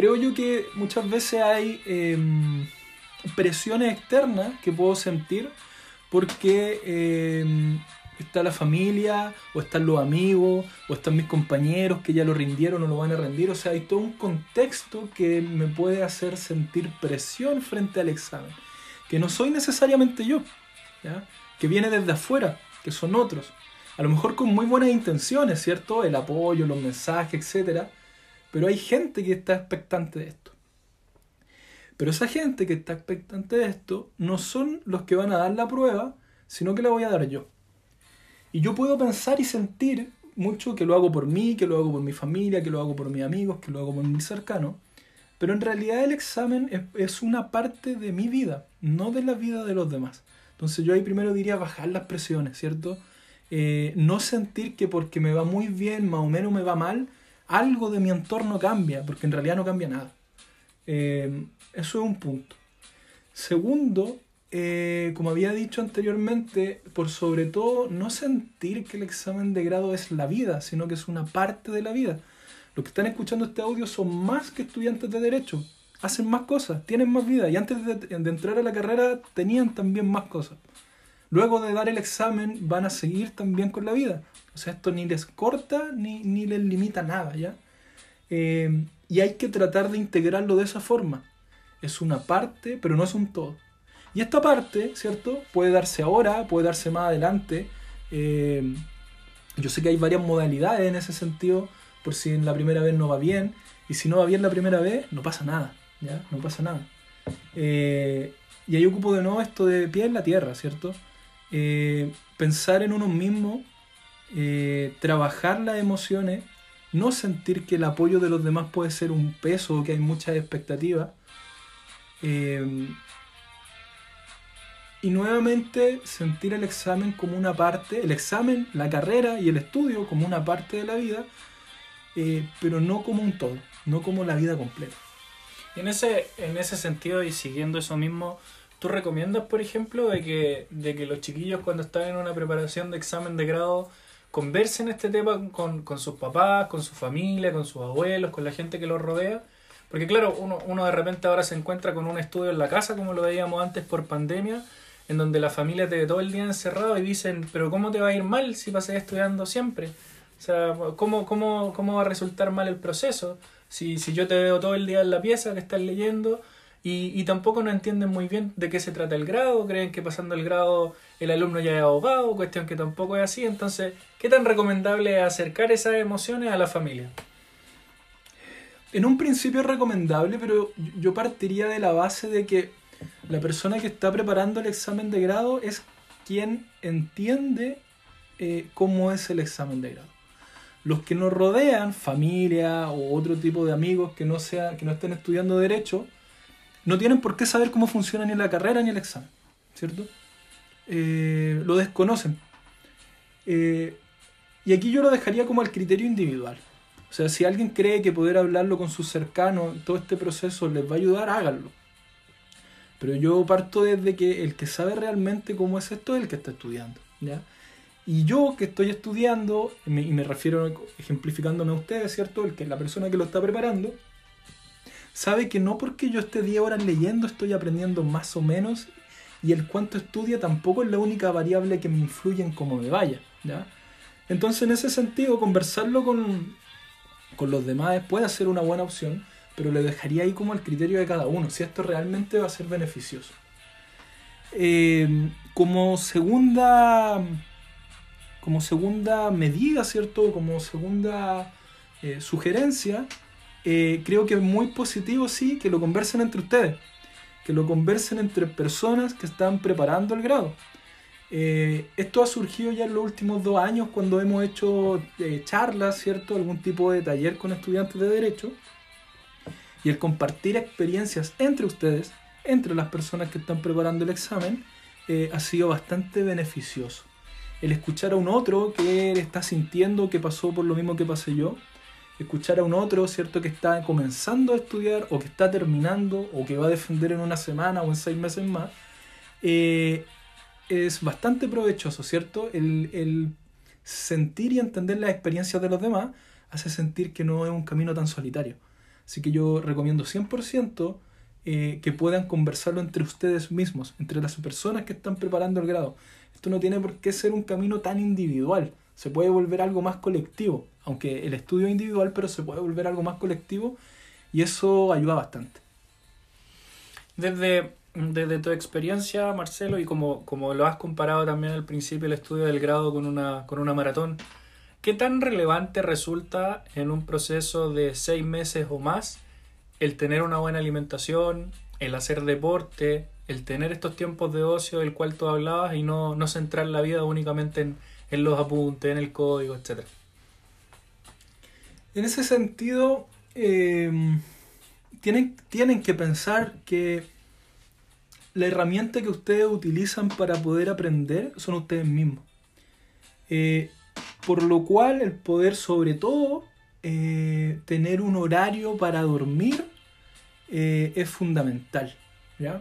creo 0.00 0.16
yo 0.16 0.32
que 0.32 0.66
muchas 0.76 1.08
veces 1.10 1.42
hay 1.42 1.82
em, 1.84 2.66
presiones 3.36 3.92
externas 3.92 4.52
que 4.62 4.72
puedo 4.72 4.94
sentir 4.94 5.50
porque 6.10 6.80
em, 6.84 7.78
está 8.22 8.42
la 8.42 8.52
familia, 8.52 9.34
o 9.54 9.60
están 9.60 9.86
los 9.86 9.98
amigos, 9.98 10.66
o 10.88 10.94
están 10.94 11.16
mis 11.16 11.26
compañeros 11.26 12.00
que 12.02 12.12
ya 12.12 12.24
lo 12.24 12.34
rindieron 12.34 12.82
o 12.82 12.86
lo 12.86 12.98
van 12.98 13.12
a 13.12 13.16
rendir. 13.16 13.50
O 13.50 13.54
sea, 13.54 13.72
hay 13.72 13.80
todo 13.80 14.00
un 14.00 14.12
contexto 14.12 15.08
que 15.14 15.40
me 15.40 15.66
puede 15.66 16.02
hacer 16.02 16.36
sentir 16.36 16.90
presión 17.00 17.62
frente 17.62 18.00
al 18.00 18.08
examen, 18.08 18.52
que 19.08 19.18
no 19.18 19.28
soy 19.28 19.50
necesariamente 19.50 20.24
yo, 20.24 20.42
que 21.58 21.68
viene 21.68 21.90
desde 21.90 22.12
afuera, 22.12 22.58
que 22.84 22.90
son 22.90 23.14
otros. 23.14 23.52
A 23.96 24.02
lo 24.02 24.08
mejor 24.08 24.34
con 24.34 24.54
muy 24.54 24.66
buenas 24.66 24.88
intenciones, 24.88 25.62
¿cierto? 25.62 26.04
El 26.04 26.14
apoyo, 26.14 26.66
los 26.66 26.78
mensajes, 26.78 27.40
etcétera 27.40 27.90
pero 28.50 28.66
hay 28.66 28.76
gente 28.76 29.24
que 29.24 29.32
está 29.32 29.54
expectante 29.54 30.18
de 30.18 30.28
esto. 30.28 30.52
Pero 31.96 32.10
esa 32.10 32.26
gente 32.26 32.66
que 32.66 32.74
está 32.74 32.94
expectante 32.94 33.56
de 33.56 33.66
esto 33.66 34.10
no 34.18 34.38
son 34.38 34.80
los 34.84 35.02
que 35.02 35.14
van 35.14 35.32
a 35.32 35.38
dar 35.38 35.52
la 35.52 35.68
prueba, 35.68 36.16
sino 36.46 36.74
que 36.74 36.82
la 36.82 36.88
voy 36.88 37.04
a 37.04 37.10
dar 37.10 37.28
yo. 37.28 37.48
Y 38.52 38.60
yo 38.60 38.74
puedo 38.74 38.98
pensar 38.98 39.40
y 39.40 39.44
sentir 39.44 40.10
mucho 40.36 40.74
que 40.74 40.86
lo 40.86 40.94
hago 40.94 41.12
por 41.12 41.26
mí, 41.26 41.56
que 41.56 41.66
lo 41.66 41.76
hago 41.76 41.92
por 41.92 42.02
mi 42.02 42.12
familia, 42.12 42.62
que 42.62 42.70
lo 42.70 42.80
hago 42.80 42.96
por 42.96 43.10
mis 43.10 43.22
amigos, 43.22 43.58
que 43.60 43.70
lo 43.70 43.80
hago 43.80 43.94
por 43.94 44.04
mis 44.04 44.24
cercanos. 44.24 44.74
Pero 45.38 45.52
en 45.52 45.60
realidad 45.60 46.04
el 46.04 46.12
examen 46.12 46.88
es, 46.94 47.22
una 47.22 47.50
parte 47.50 47.94
de 47.94 48.12
mi 48.12 48.28
vida, 48.28 48.66
no 48.80 49.10
de 49.10 49.22
la 49.22 49.34
vida 49.34 49.64
de 49.64 49.74
los 49.74 49.90
demás. 49.90 50.22
Entonces 50.52 50.84
yo 50.84 50.92
ahí 50.92 51.00
primero 51.00 51.32
diría 51.32 51.56
bajar 51.56 51.88
las 51.88 52.04
presiones, 52.04 52.58
¿cierto? 52.58 52.98
Eh, 53.50 53.92
no 53.96 54.20
sentir 54.20 54.76
que 54.76 54.86
porque 54.86 55.18
me 55.18 55.32
va 55.32 55.44
muy 55.44 55.68
bien, 55.68 56.08
más 56.08 56.20
o 56.20 56.26
menos 56.26 56.52
me 56.52 56.62
va 56.62 56.76
mal, 56.76 57.08
algo 57.46 57.90
de 57.90 58.00
mi 58.00 58.10
entorno 58.10 58.58
cambia, 58.58 59.04
porque 59.04 59.26
en 59.26 59.32
realidad 59.32 59.56
no 59.56 59.64
cambia 59.64 59.88
nada. 59.88 60.12
Eh, 60.86 61.46
eso 61.72 61.98
es 61.98 62.04
un 62.04 62.16
punto. 62.16 62.56
Segundo, 63.32 64.18
eh, 64.52 65.12
como 65.16 65.30
había 65.30 65.52
dicho 65.52 65.80
anteriormente, 65.80 66.82
por 66.92 67.08
sobre 67.08 67.46
todo 67.46 67.88
no 67.88 68.10
sentir 68.10 68.84
que 68.84 68.96
el 68.96 69.04
examen 69.04 69.54
de 69.54 69.62
grado 69.62 69.94
es 69.94 70.10
la 70.10 70.26
vida, 70.26 70.60
sino 70.60 70.88
que 70.88 70.94
es 70.94 71.06
una 71.06 71.24
parte 71.24 71.70
de 71.70 71.82
la 71.82 71.92
vida. 71.92 72.18
Los 72.74 72.84
que 72.84 72.88
están 72.88 73.06
escuchando 73.06 73.44
este 73.44 73.62
audio 73.62 73.86
son 73.86 74.14
más 74.14 74.50
que 74.50 74.62
estudiantes 74.62 75.10
de 75.10 75.20
derecho, 75.20 75.64
hacen 76.02 76.28
más 76.28 76.42
cosas, 76.42 76.84
tienen 76.84 77.10
más 77.10 77.26
vida 77.26 77.48
y 77.48 77.56
antes 77.56 77.78
de, 77.84 78.08
entrar 78.28 78.58
a 78.58 78.62
la 78.62 78.72
carrera 78.72 79.20
tenían 79.34 79.74
también 79.74 80.10
más 80.10 80.24
cosas. 80.24 80.58
Luego 81.30 81.60
de 81.60 81.72
dar 81.72 81.88
el 81.88 81.98
examen 81.98 82.68
van 82.68 82.86
a 82.86 82.90
seguir 82.90 83.30
también 83.30 83.70
con 83.70 83.84
la 83.84 83.92
vida. 83.92 84.22
Esto 84.66 84.90
ni 84.90 85.06
les 85.06 85.26
corta 85.26 85.90
ni, 85.94 86.24
ni 86.24 86.46
les 86.46 86.60
limita 86.60 87.02
nada, 87.02 87.36
¿ya? 87.36 87.54
Eh, 88.30 88.84
y 89.08 89.20
hay 89.20 89.34
que 89.34 89.48
tratar 89.48 89.90
de 89.90 89.98
integrarlo 89.98 90.56
de 90.56 90.64
esa 90.64 90.80
forma. 90.80 91.22
Es 91.82 92.00
una 92.00 92.24
parte, 92.24 92.78
pero 92.82 92.96
no 92.96 93.04
es 93.04 93.14
un 93.14 93.32
todo. 93.32 93.56
Y 94.14 94.20
esta 94.20 94.40
parte, 94.40 94.92
¿cierto? 94.94 95.42
Puede 95.52 95.70
darse 95.70 96.02
ahora, 96.02 96.46
puede 96.46 96.66
darse 96.66 96.90
más 96.90 97.08
adelante. 97.08 97.68
Eh, 98.10 98.74
yo 99.56 99.70
sé 99.70 99.82
que 99.82 99.90
hay 99.90 99.96
varias 99.96 100.22
modalidades 100.22 100.88
en 100.88 100.96
ese 100.96 101.12
sentido, 101.12 101.68
por 102.02 102.14
si 102.14 102.30
en 102.30 102.44
la 102.44 102.54
primera 102.54 102.82
vez 102.82 102.94
no 102.94 103.08
va 103.08 103.18
bien. 103.18 103.54
Y 103.88 103.94
si 103.94 104.08
no 104.08 104.18
va 104.18 104.26
bien 104.26 104.42
la 104.42 104.50
primera 104.50 104.80
vez, 104.80 105.06
no 105.10 105.22
pasa 105.22 105.44
nada, 105.44 105.72
¿ya? 106.00 106.22
No 106.30 106.38
pasa 106.38 106.62
nada. 106.62 106.80
Eh, 107.54 108.32
y 108.66 108.76
ahí 108.76 108.86
ocupo 108.86 109.14
de 109.14 109.22
nuevo 109.22 109.40
esto 109.40 109.66
de 109.66 109.88
pie 109.88 110.04
en 110.06 110.14
la 110.14 110.22
tierra, 110.22 110.54
¿cierto? 110.54 110.94
pensar 112.36 112.84
en 112.84 112.92
uno 112.92 113.08
mismo 113.08 113.64
eh, 114.36 114.94
trabajar 115.00 115.60
las 115.60 115.78
emociones, 115.78 116.44
no 116.92 117.10
sentir 117.10 117.66
que 117.66 117.74
el 117.76 117.84
apoyo 117.84 118.20
de 118.20 118.30
los 118.30 118.44
demás 118.44 118.68
puede 118.70 118.90
ser 118.92 119.10
un 119.10 119.32
peso 119.32 119.76
o 119.76 119.84
que 119.84 119.92
hay 119.92 119.98
muchas 119.98 120.36
expectativas. 120.36 121.10
Eh, 122.22 122.88
y 125.02 125.10
nuevamente 125.10 126.00
sentir 126.04 126.52
el 126.52 126.64
examen 126.64 127.12
como 127.12 127.36
una 127.36 127.54
parte, 127.54 128.00
el 128.02 128.10
examen, 128.10 128.68
la 128.74 128.90
carrera 128.90 129.40
y 129.40 129.48
el 129.48 129.56
estudio 129.56 130.06
como 130.06 130.26
una 130.26 130.44
parte 130.44 130.78
de 130.78 130.84
la 130.84 130.96
vida, 130.96 131.24
eh, 132.16 132.46
pero 132.60 132.80
no 132.80 133.02
como 133.02 133.22
un 133.22 133.38
todo, 133.38 133.56
no 133.86 134.02
como 134.02 134.24
la 134.24 134.34
vida 134.34 134.56
completa. 134.56 134.96
En 135.76 135.88
ese, 135.88 136.26
en 136.36 136.56
ese 136.58 136.76
sentido 136.76 137.22
y 137.22 137.32
siguiendo 137.32 137.78
eso 137.78 137.96
mismo, 137.96 138.38
¿tú 138.78 138.88
recomiendas, 138.88 139.44
por 139.44 139.60
ejemplo, 139.60 140.08
de 140.08 140.22
que, 140.22 140.66
de 140.70 140.94
que 140.94 141.06
los 141.06 141.20
chiquillos 141.20 141.60
cuando 141.64 141.82
están 141.82 142.08
en 142.08 142.16
una 142.16 142.34
preparación 142.34 142.90
de 142.90 142.98
examen 142.98 143.36
de 143.36 143.46
grado 143.46 143.90
conversen 144.30 144.88
este 144.88 145.08
tema 145.08 145.50
con, 145.50 145.82
con, 145.82 145.98
sus 145.98 146.16
papás, 146.16 146.68
con 146.68 146.82
su 146.82 146.94
familia, 146.94 147.52
con 147.52 147.64
sus 147.64 147.82
abuelos, 147.82 148.30
con 148.30 148.44
la 148.44 148.52
gente 148.52 148.78
que 148.78 148.86
los 148.86 149.00
rodea. 149.00 149.44
Porque 149.90 150.06
claro, 150.06 150.34
uno, 150.38 150.58
uno 150.66 150.84
de 150.84 150.92
repente 150.92 151.26
ahora 151.26 151.42
se 151.42 151.54
encuentra 151.54 151.94
con 151.94 152.06
un 152.06 152.18
estudio 152.18 152.50
en 152.50 152.58
la 152.58 152.68
casa, 152.68 152.96
como 152.96 153.12
lo 153.12 153.22
veíamos 153.22 153.62
antes 153.62 153.84
por 153.84 154.06
pandemia, 154.06 154.62
en 155.10 155.18
donde 155.18 155.40
la 155.40 155.50
familia 155.50 155.88
te 155.88 155.96
ve 155.96 156.06
todo 156.06 156.20
el 156.20 156.30
día 156.30 156.44
encerrado 156.44 156.96
y 156.96 157.02
dicen, 157.02 157.44
pero 157.52 157.68
¿cómo 157.68 157.90
te 157.90 158.00
va 158.00 158.08
a 158.10 158.14
ir 158.14 158.22
mal 158.22 158.54
si 158.54 158.70
pasas 158.70 158.94
estudiando 158.94 159.44
siempre? 159.44 159.88
O 160.38 160.40
sea, 160.40 160.72
¿cómo, 160.94 161.26
cómo, 161.26 161.72
cómo 161.74 161.96
va 161.96 162.02
a 162.02 162.04
resultar 162.04 162.52
mal 162.52 162.68
el 162.68 162.76
proceso? 162.76 163.36
Si, 163.68 163.98
si 163.98 164.12
yo 164.12 164.28
te 164.28 164.36
veo 164.36 164.60
todo 164.60 164.76
el 164.76 164.86
día 164.86 165.00
en 165.00 165.10
la 165.10 165.20
pieza 165.20 165.52
que 165.52 165.58
estás 165.58 165.80
leyendo 165.80 166.40
y, 166.84 167.06
y 167.12 167.24
tampoco 167.24 167.60
no 167.60 167.72
entienden 167.72 168.08
muy 168.08 168.28
bien 168.28 168.52
de 168.54 168.70
qué 168.70 168.78
se 168.78 168.92
trata 168.92 169.16
el 169.16 169.24
grado, 169.24 169.66
creen 169.66 169.90
que 169.90 170.00
pasando 170.00 170.36
el 170.36 170.44
grado 170.44 170.94
el 171.18 171.32
alumno 171.32 171.58
ya 171.58 171.72
es 171.76 171.82
abogado, 171.82 172.36
cuestión 172.36 172.66
que 172.66 172.76
tampoco 172.76 173.16
es 173.16 173.24
así. 173.24 173.44
Entonces, 173.44 173.94
¿qué 174.20 174.28
tan 174.28 174.44
recomendable 174.44 175.18
es 175.18 175.24
acercar 175.24 175.72
esas 175.72 175.94
emociones 175.94 176.52
a 176.52 176.56
la 176.56 176.68
familia? 176.68 177.10
En 178.92 179.04
un 179.04 179.18
principio 179.18 179.58
es 179.58 179.66
recomendable, 179.66 180.38
pero 180.38 180.70
yo 181.00 181.14
partiría 181.14 181.66
de 181.66 181.80
la 181.80 181.90
base 181.90 182.28
de 182.28 182.46
que 182.46 182.70
la 183.30 183.40
persona 183.40 183.78
que 183.78 183.86
está 183.86 184.10
preparando 184.10 184.60
el 184.60 184.66
examen 184.66 185.10
de 185.10 185.20
grado 185.20 185.60
es 185.62 185.82
quien 186.26 186.66
entiende 186.82 187.78
eh, 188.38 188.66
cómo 188.74 189.12
es 189.12 189.30
el 189.30 189.38
examen 189.38 189.80
de 189.80 189.90
grado. 189.90 190.08
Los 190.82 191.02
que 191.02 191.14
nos 191.14 191.32
rodean, 191.32 191.94
familia 191.94 192.88
o 192.90 193.14
otro 193.16 193.36
tipo 193.36 193.64
de 193.64 193.72
amigos 193.72 194.12
que 194.12 194.24
no, 194.24 194.36
que 194.36 194.84
no 194.84 194.92
estén 194.92 195.12
estudiando 195.12 195.58
derecho, 195.58 196.06
no 196.84 196.98
tienen 196.98 197.20
por 197.20 197.36
qué 197.36 197.46
saber 197.46 197.70
cómo 197.70 197.86
funciona 197.86 198.24
ni 198.24 198.34
la 198.34 198.50
carrera 198.50 198.82
ni 198.82 198.90
el 198.90 198.96
examen, 198.96 199.28
¿cierto? 199.74 200.06
Eh, 200.88 201.62
lo 201.64 201.76
desconocen. 201.76 202.36
Eh, 203.46 203.96
y 204.64 204.72
aquí 204.72 204.90
yo 204.90 205.02
lo 205.02 205.10
dejaría 205.10 205.46
como 205.46 205.60
al 205.60 205.70
criterio 205.70 206.06
individual. 206.06 206.58
O 207.10 207.12
sea, 207.12 207.28
si 207.28 207.44
alguien 207.44 207.68
cree 207.68 208.02
que 208.02 208.12
poder 208.12 208.38
hablarlo 208.38 208.76
con 208.76 208.90
sus 208.90 209.08
cercanos, 209.08 209.76
todo 209.84 209.98
este 209.98 210.16
proceso 210.16 210.68
les 210.68 210.88
va 210.90 210.96
a 210.96 210.98
ayudar, 210.98 211.28
háganlo. 211.28 211.70
Pero 213.00 213.16
yo 213.16 213.44
parto 213.46 213.82
desde 213.82 214.14
que 214.14 214.44
el 214.44 214.54
que 214.54 214.66
sabe 214.66 214.94
realmente 214.94 215.56
cómo 215.56 215.78
es 215.78 215.90
esto 215.90 216.14
es 216.14 216.22
el 216.22 216.28
que 216.28 216.36
está 216.36 216.52
estudiando. 216.52 217.00
¿ya? 217.20 217.42
Y 218.06 218.24
yo 218.24 218.54
que 218.58 218.64
estoy 218.64 218.90
estudiando, 218.90 219.72
y 219.86 219.90
me, 219.90 220.22
refiero 220.24 220.86
ejemplificándome 220.98 221.72
a 221.72 221.76
ustedes, 221.76 222.14
¿cierto? 222.14 222.44
El 222.44 222.54
que 222.54 222.66
la 222.66 222.78
persona 222.78 223.10
que 223.10 223.16
lo 223.16 223.24
está 223.24 223.40
preparando, 223.40 223.94
sabe 225.12 225.48
que 225.48 225.60
no 225.60 225.78
porque 225.78 226.10
yo 226.10 226.20
esté 226.20 226.42
10 226.42 226.60
horas 226.60 226.84
leyendo 226.84 227.26
estoy 227.26 227.52
aprendiendo 227.52 228.02
más 228.02 228.36
o 228.36 228.42
menos 228.42 228.88
y 229.42 229.52
el 229.52 229.66
cuánto 229.66 229.96
estudia 229.96 230.38
tampoco 230.38 230.82
es 230.82 230.90
la 230.90 230.98
única 230.98 231.30
variable 231.32 231.80
que 231.80 231.88
me 231.88 231.98
influye 231.98 232.42
en 232.42 232.52
cómo 232.52 232.76
me 232.76 232.90
vaya. 232.90 233.20
¿ya? 233.44 233.66
Entonces 234.28 234.62
en 234.62 234.72
ese 234.72 234.90
sentido 234.90 235.40
conversarlo 235.40 236.04
con, 236.04 236.54
con 237.36 237.50
los 237.50 237.64
demás 237.64 238.02
puede 238.08 238.28
ser 238.28 238.48
una 238.48 238.60
buena 238.60 238.82
opción, 238.82 239.24
pero 239.60 239.72
le 239.72 239.82
dejaría 239.82 240.22
ahí 240.22 240.32
como 240.32 240.54
el 240.54 240.62
criterio 240.62 240.98
de 240.98 241.04
cada 241.04 241.26
uno, 241.26 241.50
si 241.50 241.62
esto 241.62 241.82
realmente 241.82 242.38
va 242.38 242.46
a 242.46 242.48
ser 242.48 242.66
beneficioso. 242.66 243.34
Eh, 244.52 245.28
como 245.52 245.98
segunda 245.98 247.22
como 248.40 248.62
segunda 248.62 249.30
medida, 249.30 249.84
¿cierto? 249.84 250.32
Como 250.32 250.60
segunda 250.60 251.52
eh, 252.00 252.22
sugerencia, 252.22 253.04
eh, 253.66 254.00
creo 254.02 254.24
que 254.24 254.32
es 254.32 254.40
muy 254.40 254.68
positivo, 254.68 255.28
sí, 255.28 255.58
que 255.58 255.68
lo 255.68 255.78
conversen 255.78 256.22
entre 256.22 256.40
ustedes, 256.40 256.78
que 257.44 257.52
lo 257.52 257.66
conversen 257.66 258.18
entre 258.18 258.46
personas 258.46 259.12
que 259.12 259.26
están 259.26 259.58
preparando 259.58 260.14
el 260.14 260.22
grado. 260.22 260.54
esto 261.30 262.22
ha 262.22 262.26
surgido 262.26 262.72
ya 262.72 262.86
en 262.86 262.94
los 262.94 263.04
últimos 263.04 263.44
dos 263.44 263.58
años 263.62 263.88
cuando 263.92 264.22
hemos 264.22 264.42
hecho 264.42 265.02
charlas, 265.44 265.98
¿cierto? 265.98 266.34
Algún 266.34 266.62
tipo 266.62 266.90
de 266.92 267.02
taller 267.02 267.36
con 267.36 267.52
estudiantes 267.52 268.00
de 268.00 268.08
derecho 268.08 268.50
y 269.84 269.90
el 269.90 269.98
compartir 269.98 270.56
experiencias 270.56 271.32
entre 271.38 271.66
ustedes, 271.66 272.12
entre 272.44 272.74
las 272.74 272.88
personas 272.88 273.30
que 273.30 273.38
están 273.38 273.62
preparando 273.62 274.04
el 274.04 274.10
examen, 274.10 274.64
eh, 275.08 275.30
ha 275.32 275.40
sido 275.40 275.68
bastante 275.68 276.22
beneficioso. 276.22 277.04
El 277.62 277.72
escuchar 277.72 278.12
a 278.12 278.16
un 278.16 278.28
otro 278.28 278.72
que 278.72 279.12
está 279.12 279.42
sintiendo 279.42 280.08
que 280.08 280.20
pasó 280.20 280.52
por 280.52 280.64
lo 280.64 280.74
mismo 280.74 280.96
que 280.96 281.04
pasé 281.04 281.34
yo, 281.34 281.56
escuchar 282.18 282.58
a 282.58 282.64
un 282.64 282.74
otro, 282.74 283.06
¿cierto? 283.08 283.40
Que 283.40 283.48
está 283.48 283.82
comenzando 283.82 284.52
a 284.52 284.56
estudiar 284.56 285.06
o 285.10 285.18
que 285.18 285.26
está 285.26 285.50
terminando 285.50 286.28
o 286.32 286.44
que 286.44 286.56
va 286.56 286.66
a 286.66 286.70
defender 286.70 287.12
en 287.12 287.20
una 287.20 287.36
semana 287.36 287.82
o 287.82 287.88
en 287.88 287.96
seis 287.96 288.16
meses 288.16 288.46
más, 288.46 288.70
eh, 289.42 290.04
es 290.68 291.02
bastante 291.02 291.48
provechoso, 291.48 292.02
¿cierto? 292.02 292.50
El, 292.52 292.90
el, 292.92 293.30
sentir 293.82 294.52
y 294.52 294.60
entender 294.60 294.98
las 294.98 295.10
experiencias 295.10 295.60
de 295.60 295.68
los 295.68 295.80
demás 295.80 296.10
hace 296.50 296.70
sentir 296.70 297.12
que 297.12 297.24
no 297.24 297.44
es 297.44 297.50
un 297.50 297.64
camino 297.64 297.94
tan 297.94 298.06
solitario. 298.06 298.56
Así 299.10 299.22
que 299.22 299.32
yo 299.32 299.60
recomiendo 299.60 300.04
100% 300.04 300.94
eh, 301.44 301.80
que 301.82 301.90
puedan 301.90 302.28
conversarlo 302.28 302.80
entre 302.80 303.02
ustedes 303.02 303.50
mismos, 303.50 303.92
entre 303.98 304.22
las 304.22 304.36
personas 304.36 304.84
que 304.84 304.92
están 304.92 305.16
preparando 305.16 305.60
el 305.60 305.66
grado. 305.66 305.96
Esto 306.32 306.48
no 306.48 306.60
tiene 306.60 306.78
por 306.78 306.94
qué 306.94 307.12
ser 307.12 307.32
un 307.32 307.42
camino 307.42 307.80
tan 307.80 307.98
individual, 307.98 308.70
se 308.94 309.10
puede 309.10 309.28
volver 309.28 309.62
algo 309.62 309.82
más 309.82 309.96
colectivo, 309.96 310.64
aunque 310.84 311.26
el 311.26 311.34
estudio 311.34 311.66
es 311.66 311.72
individual, 311.72 312.12
pero 312.12 312.28
se 312.28 312.44
puede 312.44 312.60
volver 312.60 312.86
algo 312.86 313.02
más 313.02 313.16
colectivo 313.16 313.76
y 314.32 314.42
eso 314.42 314.92
ayuda 314.92 315.14
bastante. 315.14 315.58
Desde, 317.16 317.72
desde 317.94 318.38
tu 318.38 318.52
experiencia, 318.52 319.32
Marcelo, 319.32 319.80
y 319.80 319.84
como, 319.84 320.24
como 320.24 320.54
lo 320.54 320.66
has 320.66 320.76
comparado 320.76 321.26
también 321.26 321.52
al 321.54 321.64
principio 321.64 322.06
el 322.06 322.12
estudio 322.12 322.44
del 322.44 322.60
grado 322.60 322.92
con 322.92 323.06
una, 323.06 323.44
con 323.48 323.58
una 323.58 323.74
maratón, 323.74 324.18
¿Qué 324.82 324.94
tan 324.94 325.20
relevante 325.20 325.82
resulta 325.82 326.64
en 326.74 326.90
un 326.90 327.04
proceso 327.04 327.70
de 327.70 327.94
seis 327.94 328.24
meses 328.24 328.66
o 328.70 328.78
más 328.78 329.18
el 329.78 329.96
tener 329.98 330.22
una 330.22 330.38
buena 330.38 330.58
alimentación, 330.58 331.52
el 331.80 331.94
hacer 331.94 332.24
deporte, 332.24 333.06
el 333.28 333.44
tener 333.44 333.72
estos 333.72 333.94
tiempos 333.94 334.32
de 334.32 334.42
ocio 334.42 334.78
del 334.78 334.94
cual 334.94 335.14
tú 335.14 335.28
hablabas 335.28 335.74
y 335.74 335.82
no, 335.82 336.14
no 336.14 336.26
centrar 336.26 336.66
la 336.66 336.80
vida 336.80 337.04
únicamente 337.04 337.60
en, 337.60 337.76
en 338.10 338.24
los 338.24 338.40
apuntes, 338.40 338.90
en 338.90 338.96
el 338.96 339.12
código, 339.12 339.54
etcétera? 339.54 339.86
En 341.94 342.06
ese 342.06 342.24
sentido, 342.24 343.06
eh, 343.34 343.92
tienen, 345.02 345.36
tienen 345.50 345.82
que 345.82 345.92
pensar 345.92 346.54
que 346.64 347.04
la 348.32 348.46
herramienta 348.46 349.02
que 349.02 349.08
ustedes 349.08 349.46
utilizan 349.46 350.08
para 350.08 350.36
poder 350.36 350.70
aprender 350.70 351.32
son 351.36 351.56
ustedes 351.56 351.86
mismos. 351.86 352.24
Eh, 353.28 353.70
por 354.26 354.42
lo 354.42 354.64
cual 354.64 355.02
el 355.02 355.12
poder 355.12 355.56
sobre 355.56 355.94
todo 355.94 356.44
eh, 356.82 357.60
tener 357.64 358.00
un 358.00 358.16
horario 358.16 358.76
para 358.76 359.02
dormir 359.02 359.64
eh, 360.48 360.92
es 360.96 361.08
fundamental. 361.08 361.94
¿ya? 362.38 362.60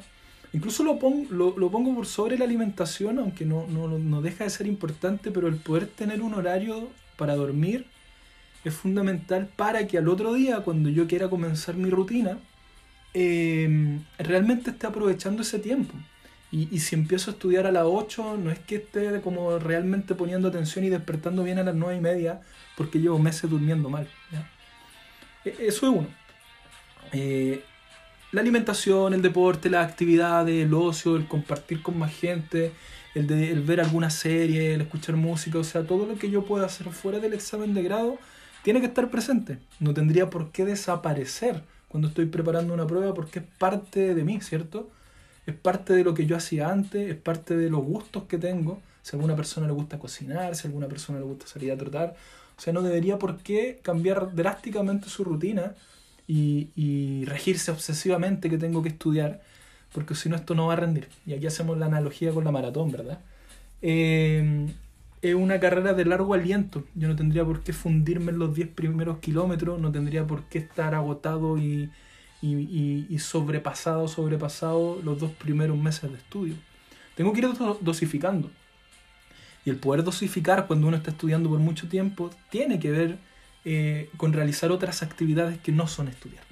Incluso 0.51 0.83
lo, 0.83 0.99
pongo, 0.99 1.31
lo, 1.31 1.71
pongo 1.71 1.95
por 1.95 2.05
sobre 2.05 2.37
la 2.37 2.45
alimentación, 2.45 3.19
aunque 3.19 3.45
no, 3.45 3.67
no, 3.67 4.21
deja 4.21 4.43
de 4.43 4.49
ser 4.49 4.67
importante, 4.67 5.31
pero 5.31 5.47
el 5.47 5.57
poder 5.57 5.87
tener 5.87 6.21
un 6.21 6.33
horario 6.33 6.89
para 7.17 7.35
dormir 7.35 7.85
es 8.63 8.73
fundamental 8.73 9.49
para 9.55 9.87
que 9.87 9.97
al 9.97 10.09
otro 10.09 10.33
día, 10.33 10.61
cuando 10.61 10.89
yo 10.89 11.07
quiera 11.07 11.29
comenzar 11.29 11.75
mi 11.75 11.89
rutina, 11.89 12.39
eh, 13.13 13.99
realmente 14.17 14.71
esté 14.71 14.87
aprovechando 14.87 15.43
ese 15.43 15.59
tiempo. 15.59 15.93
Y, 16.51 16.79
si 16.79 16.95
empiezo 16.95 17.29
a 17.29 17.33
estudiar 17.33 17.67
a 17.67 17.71
las 17.71 17.83
8, 17.85 18.37
no 18.37 18.49
es 18.49 18.57
que 18.57 18.77
esté 18.77 19.21
como 19.21 19.59
realmente 19.59 20.15
poniendo 20.15 20.47
atención 20.47 20.83
y 20.83 20.89
despertando 20.89 21.43
bien 21.43 21.59
a 21.59 21.63
las 21.63 21.75
9 21.75 21.97
y 21.97 22.01
media, 22.01 22.41
porque 22.75 22.99
llevo 22.99 23.19
meses 23.19 23.47
durmiendo 23.47 23.87
mal. 23.87 24.07
E, 25.45 25.49
eso 25.59 25.59
es 25.59 25.83
uno. 25.83 26.07
Eh, 27.11 27.63
la 28.31 28.41
alimentación, 28.41 29.13
el 29.13 29.21
deporte, 29.21 29.69
las 29.69 29.87
actividades, 29.87 30.65
el 30.65 30.73
ocio, 30.73 31.17
el 31.17 31.27
compartir 31.27 31.83
con 31.83 31.99
más 31.99 32.15
gente, 32.15 32.71
el, 33.13 33.27
de, 33.27 33.51
el 33.51 33.61
ver 33.61 33.79
alguna 33.81 34.09
serie, 34.09 34.73
el 34.73 34.81
escuchar 34.81 35.15
música, 35.15 35.59
o 35.59 35.63
sea, 35.63 35.83
todo 35.83 36.07
lo 36.07 36.15
que 36.17 36.31
yo 36.31 36.45
pueda 36.45 36.65
hacer 36.65 36.89
fuera 36.89 37.19
del 37.19 37.33
examen 37.33 37.75
de 37.75 37.83
grado 37.83 38.17
tiene 38.63 38.79
que 38.79 38.87
estar 38.87 39.09
presente. 39.11 39.59
No 39.79 39.93
tendría 39.93 40.29
por 40.29 40.51
qué 40.51 40.65
desaparecer 40.65 41.63
cuando 41.87 42.07
estoy 42.07 42.25
preparando 42.25 42.73
una 42.73 42.87
prueba 42.87 43.13
porque 43.13 43.39
es 43.39 43.45
parte 43.57 44.13
de 44.13 44.23
mí, 44.23 44.41
¿cierto? 44.41 44.89
Es 45.49 45.55
parte 45.55 45.93
de 45.93 46.03
lo 46.03 46.13
que 46.13 46.25
yo 46.25 46.35
hacía 46.35 46.69
antes, 46.69 47.09
es 47.09 47.15
parte 47.15 47.55
de 47.57 47.69
los 47.69 47.83
gustos 47.83 48.23
que 48.23 48.37
tengo. 48.37 48.81
Si 49.01 49.15
a 49.15 49.17
alguna 49.17 49.35
persona 49.35 49.67
le 49.67 49.73
gusta 49.73 49.97
cocinar, 49.97 50.55
si 50.55 50.67
a 50.67 50.69
alguna 50.69 50.87
persona 50.87 51.19
le 51.19 51.25
gusta 51.25 51.47
salir 51.47 51.71
a 51.71 51.77
trotar. 51.77 52.15
O 52.57 52.61
sea, 52.61 52.73
no 52.73 52.81
debería 52.81 53.17
por 53.17 53.37
qué 53.37 53.79
cambiar 53.81 54.35
drásticamente 54.35 55.09
su 55.09 55.23
rutina 55.23 55.75
y, 56.27 57.25
regirse 57.25 57.71
obsesivamente 57.71 58.49
que 58.49 58.57
tengo 58.57 58.83
que 58.83 58.89
estudiar, 58.89 59.41
porque 59.93 60.13
si 60.13 60.29
no 60.29 60.35
esto 60.35 60.53
no 60.55 60.67
va 60.67 60.73
a 60.73 60.75
rendir. 60.75 61.07
Y 61.25 61.33
aquí 61.33 61.47
hacemos 61.47 61.77
la 61.77 61.87
analogía 61.87 62.31
con 62.31 62.43
la 62.43 62.51
maratón, 62.51 62.91
¿verdad? 62.91 63.19
Eh, 63.81 64.67
es 65.21 65.35
una 65.35 65.59
carrera 65.59 65.93
de 65.93 66.05
largo 66.05 66.33
aliento. 66.33 66.83
Yo 66.95 67.07
no 67.07 67.15
tendría 67.15 67.43
por 67.45 67.61
qué 67.61 67.73
fundirme 67.73 68.31
en 68.31 68.39
los 68.39 68.53
10 68.53 68.69
primeros 68.69 69.19
kilómetros, 69.19 69.79
no 69.79 69.91
tendría 69.91 70.25
por 70.27 70.43
qué 70.43 70.59
estar 70.59 70.93
agotado 70.95 71.57
y, 71.57 71.89
y, 72.41 73.19
sobrepasado, 73.19 74.07
sobrepasado 74.07 74.99
los 75.03 75.19
dos 75.19 75.31
primeros 75.31 75.77
meses 75.77 76.09
de 76.11 76.17
estudio. 76.17 76.55
Tengo 77.15 77.33
que 77.33 77.39
ir 77.39 77.49
dosificando. 77.81 78.49
Y 79.65 79.69
el 79.69 79.77
poder 79.77 80.03
dosificar 80.03 80.67
cuando 80.67 80.87
uno 80.87 80.97
está 80.97 81.11
estudiando 81.11 81.49
por 81.49 81.59
mucho 81.59 81.89
tiempo 81.89 82.29
tiene 82.49 82.79
que 82.79 82.91
ver 82.91 83.17
eh, 83.65 84.09
con 84.15 84.31
realizar 84.31 84.71
otras 84.71 85.03
actividades 85.03 85.57
que 85.59 85.71
no 85.71 85.87
son 85.87 86.07
estudiar. 86.07 86.49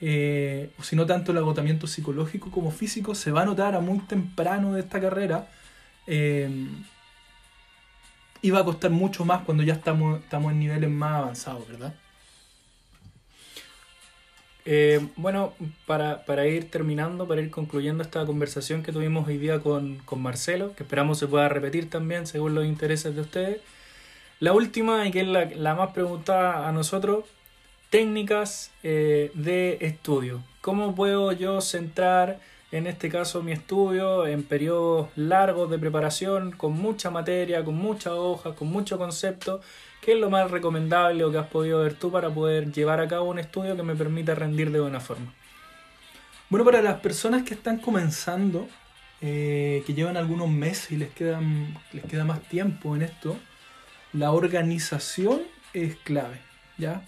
Eh, 0.00 0.70
o 0.78 0.82
si 0.82 0.96
no 0.96 1.06
tanto 1.06 1.32
el 1.32 1.38
agotamiento 1.38 1.86
psicológico 1.86 2.50
como 2.50 2.70
físico 2.70 3.14
se 3.14 3.30
va 3.30 3.40
a 3.42 3.44
notar 3.46 3.74
a 3.74 3.80
muy 3.80 3.98
temprano 4.00 4.74
de 4.74 4.80
esta 4.80 5.00
carrera. 5.00 5.48
Eh, 6.06 6.68
iba 8.42 8.60
a 8.60 8.64
costar 8.64 8.90
mucho 8.90 9.24
más 9.24 9.42
cuando 9.44 9.62
ya 9.62 9.74
estamos 9.74 10.20
en 10.30 10.58
niveles 10.58 10.90
más 10.90 11.22
avanzados, 11.22 11.66
¿verdad? 11.68 11.94
Eh, 14.66 15.06
bueno, 15.16 15.52
para, 15.86 16.24
para, 16.24 16.46
ir 16.46 16.70
terminando, 16.70 17.28
para 17.28 17.42
ir 17.42 17.50
concluyendo 17.50 18.02
esta 18.02 18.24
conversación 18.24 18.82
que 18.82 18.92
tuvimos 18.92 19.28
hoy 19.28 19.36
día 19.38 19.60
con, 19.60 19.98
con, 20.06 20.22
Marcelo, 20.22 20.74
que 20.74 20.84
esperamos 20.84 21.18
se 21.18 21.26
pueda 21.26 21.48
repetir 21.48 21.90
también 21.90 22.26
según 22.26 22.54
los 22.54 22.64
intereses 22.64 23.14
de 23.14 23.20
ustedes. 23.20 23.60
La 24.40 24.52
última, 24.52 25.06
y 25.06 25.10
que 25.10 25.20
es 25.20 25.28
la, 25.28 25.44
la 25.46 25.74
más 25.74 25.92
preguntada 25.92 26.68
a 26.68 26.72
nosotros, 26.72 27.24
técnicas 27.90 28.72
eh, 28.82 29.30
de 29.34 29.78
estudio. 29.80 30.42
¿Cómo 30.60 30.94
puedo 30.94 31.30
yo 31.32 31.60
centrar, 31.60 32.40
en 32.74 32.88
este 32.88 33.08
caso, 33.08 33.40
mi 33.40 33.52
estudio 33.52 34.26
en 34.26 34.42
periodos 34.42 35.08
largos 35.14 35.70
de 35.70 35.78
preparación, 35.78 36.50
con 36.50 36.72
mucha 36.72 37.08
materia, 37.08 37.64
con 37.64 37.76
muchas 37.76 38.14
hojas, 38.14 38.56
con 38.56 38.66
mucho 38.66 38.98
concepto? 38.98 39.60
¿Qué 40.00 40.14
es 40.14 40.18
lo 40.18 40.28
más 40.28 40.50
recomendable 40.50 41.22
o 41.22 41.30
que 41.30 41.38
has 41.38 41.46
podido 41.46 41.82
ver 41.82 41.94
tú 41.94 42.10
para 42.10 42.30
poder 42.30 42.72
llevar 42.72 42.98
a 42.98 43.06
cabo 43.06 43.30
un 43.30 43.38
estudio 43.38 43.76
que 43.76 43.84
me 43.84 43.94
permita 43.94 44.34
rendir 44.34 44.72
de 44.72 44.80
buena 44.80 44.98
forma? 44.98 45.32
Bueno, 46.50 46.64
para 46.64 46.82
las 46.82 46.98
personas 46.98 47.44
que 47.44 47.54
están 47.54 47.78
comenzando, 47.78 48.66
eh, 49.20 49.84
que 49.86 49.94
llevan 49.94 50.16
algunos 50.16 50.48
meses 50.48 50.90
y 50.90 50.96
les, 50.96 51.10
quedan, 51.10 51.78
les 51.92 52.04
queda 52.06 52.24
más 52.24 52.42
tiempo 52.42 52.96
en 52.96 53.02
esto, 53.02 53.36
la 54.12 54.32
organización 54.32 55.42
es 55.74 55.94
clave, 55.94 56.40
¿ya? 56.76 57.04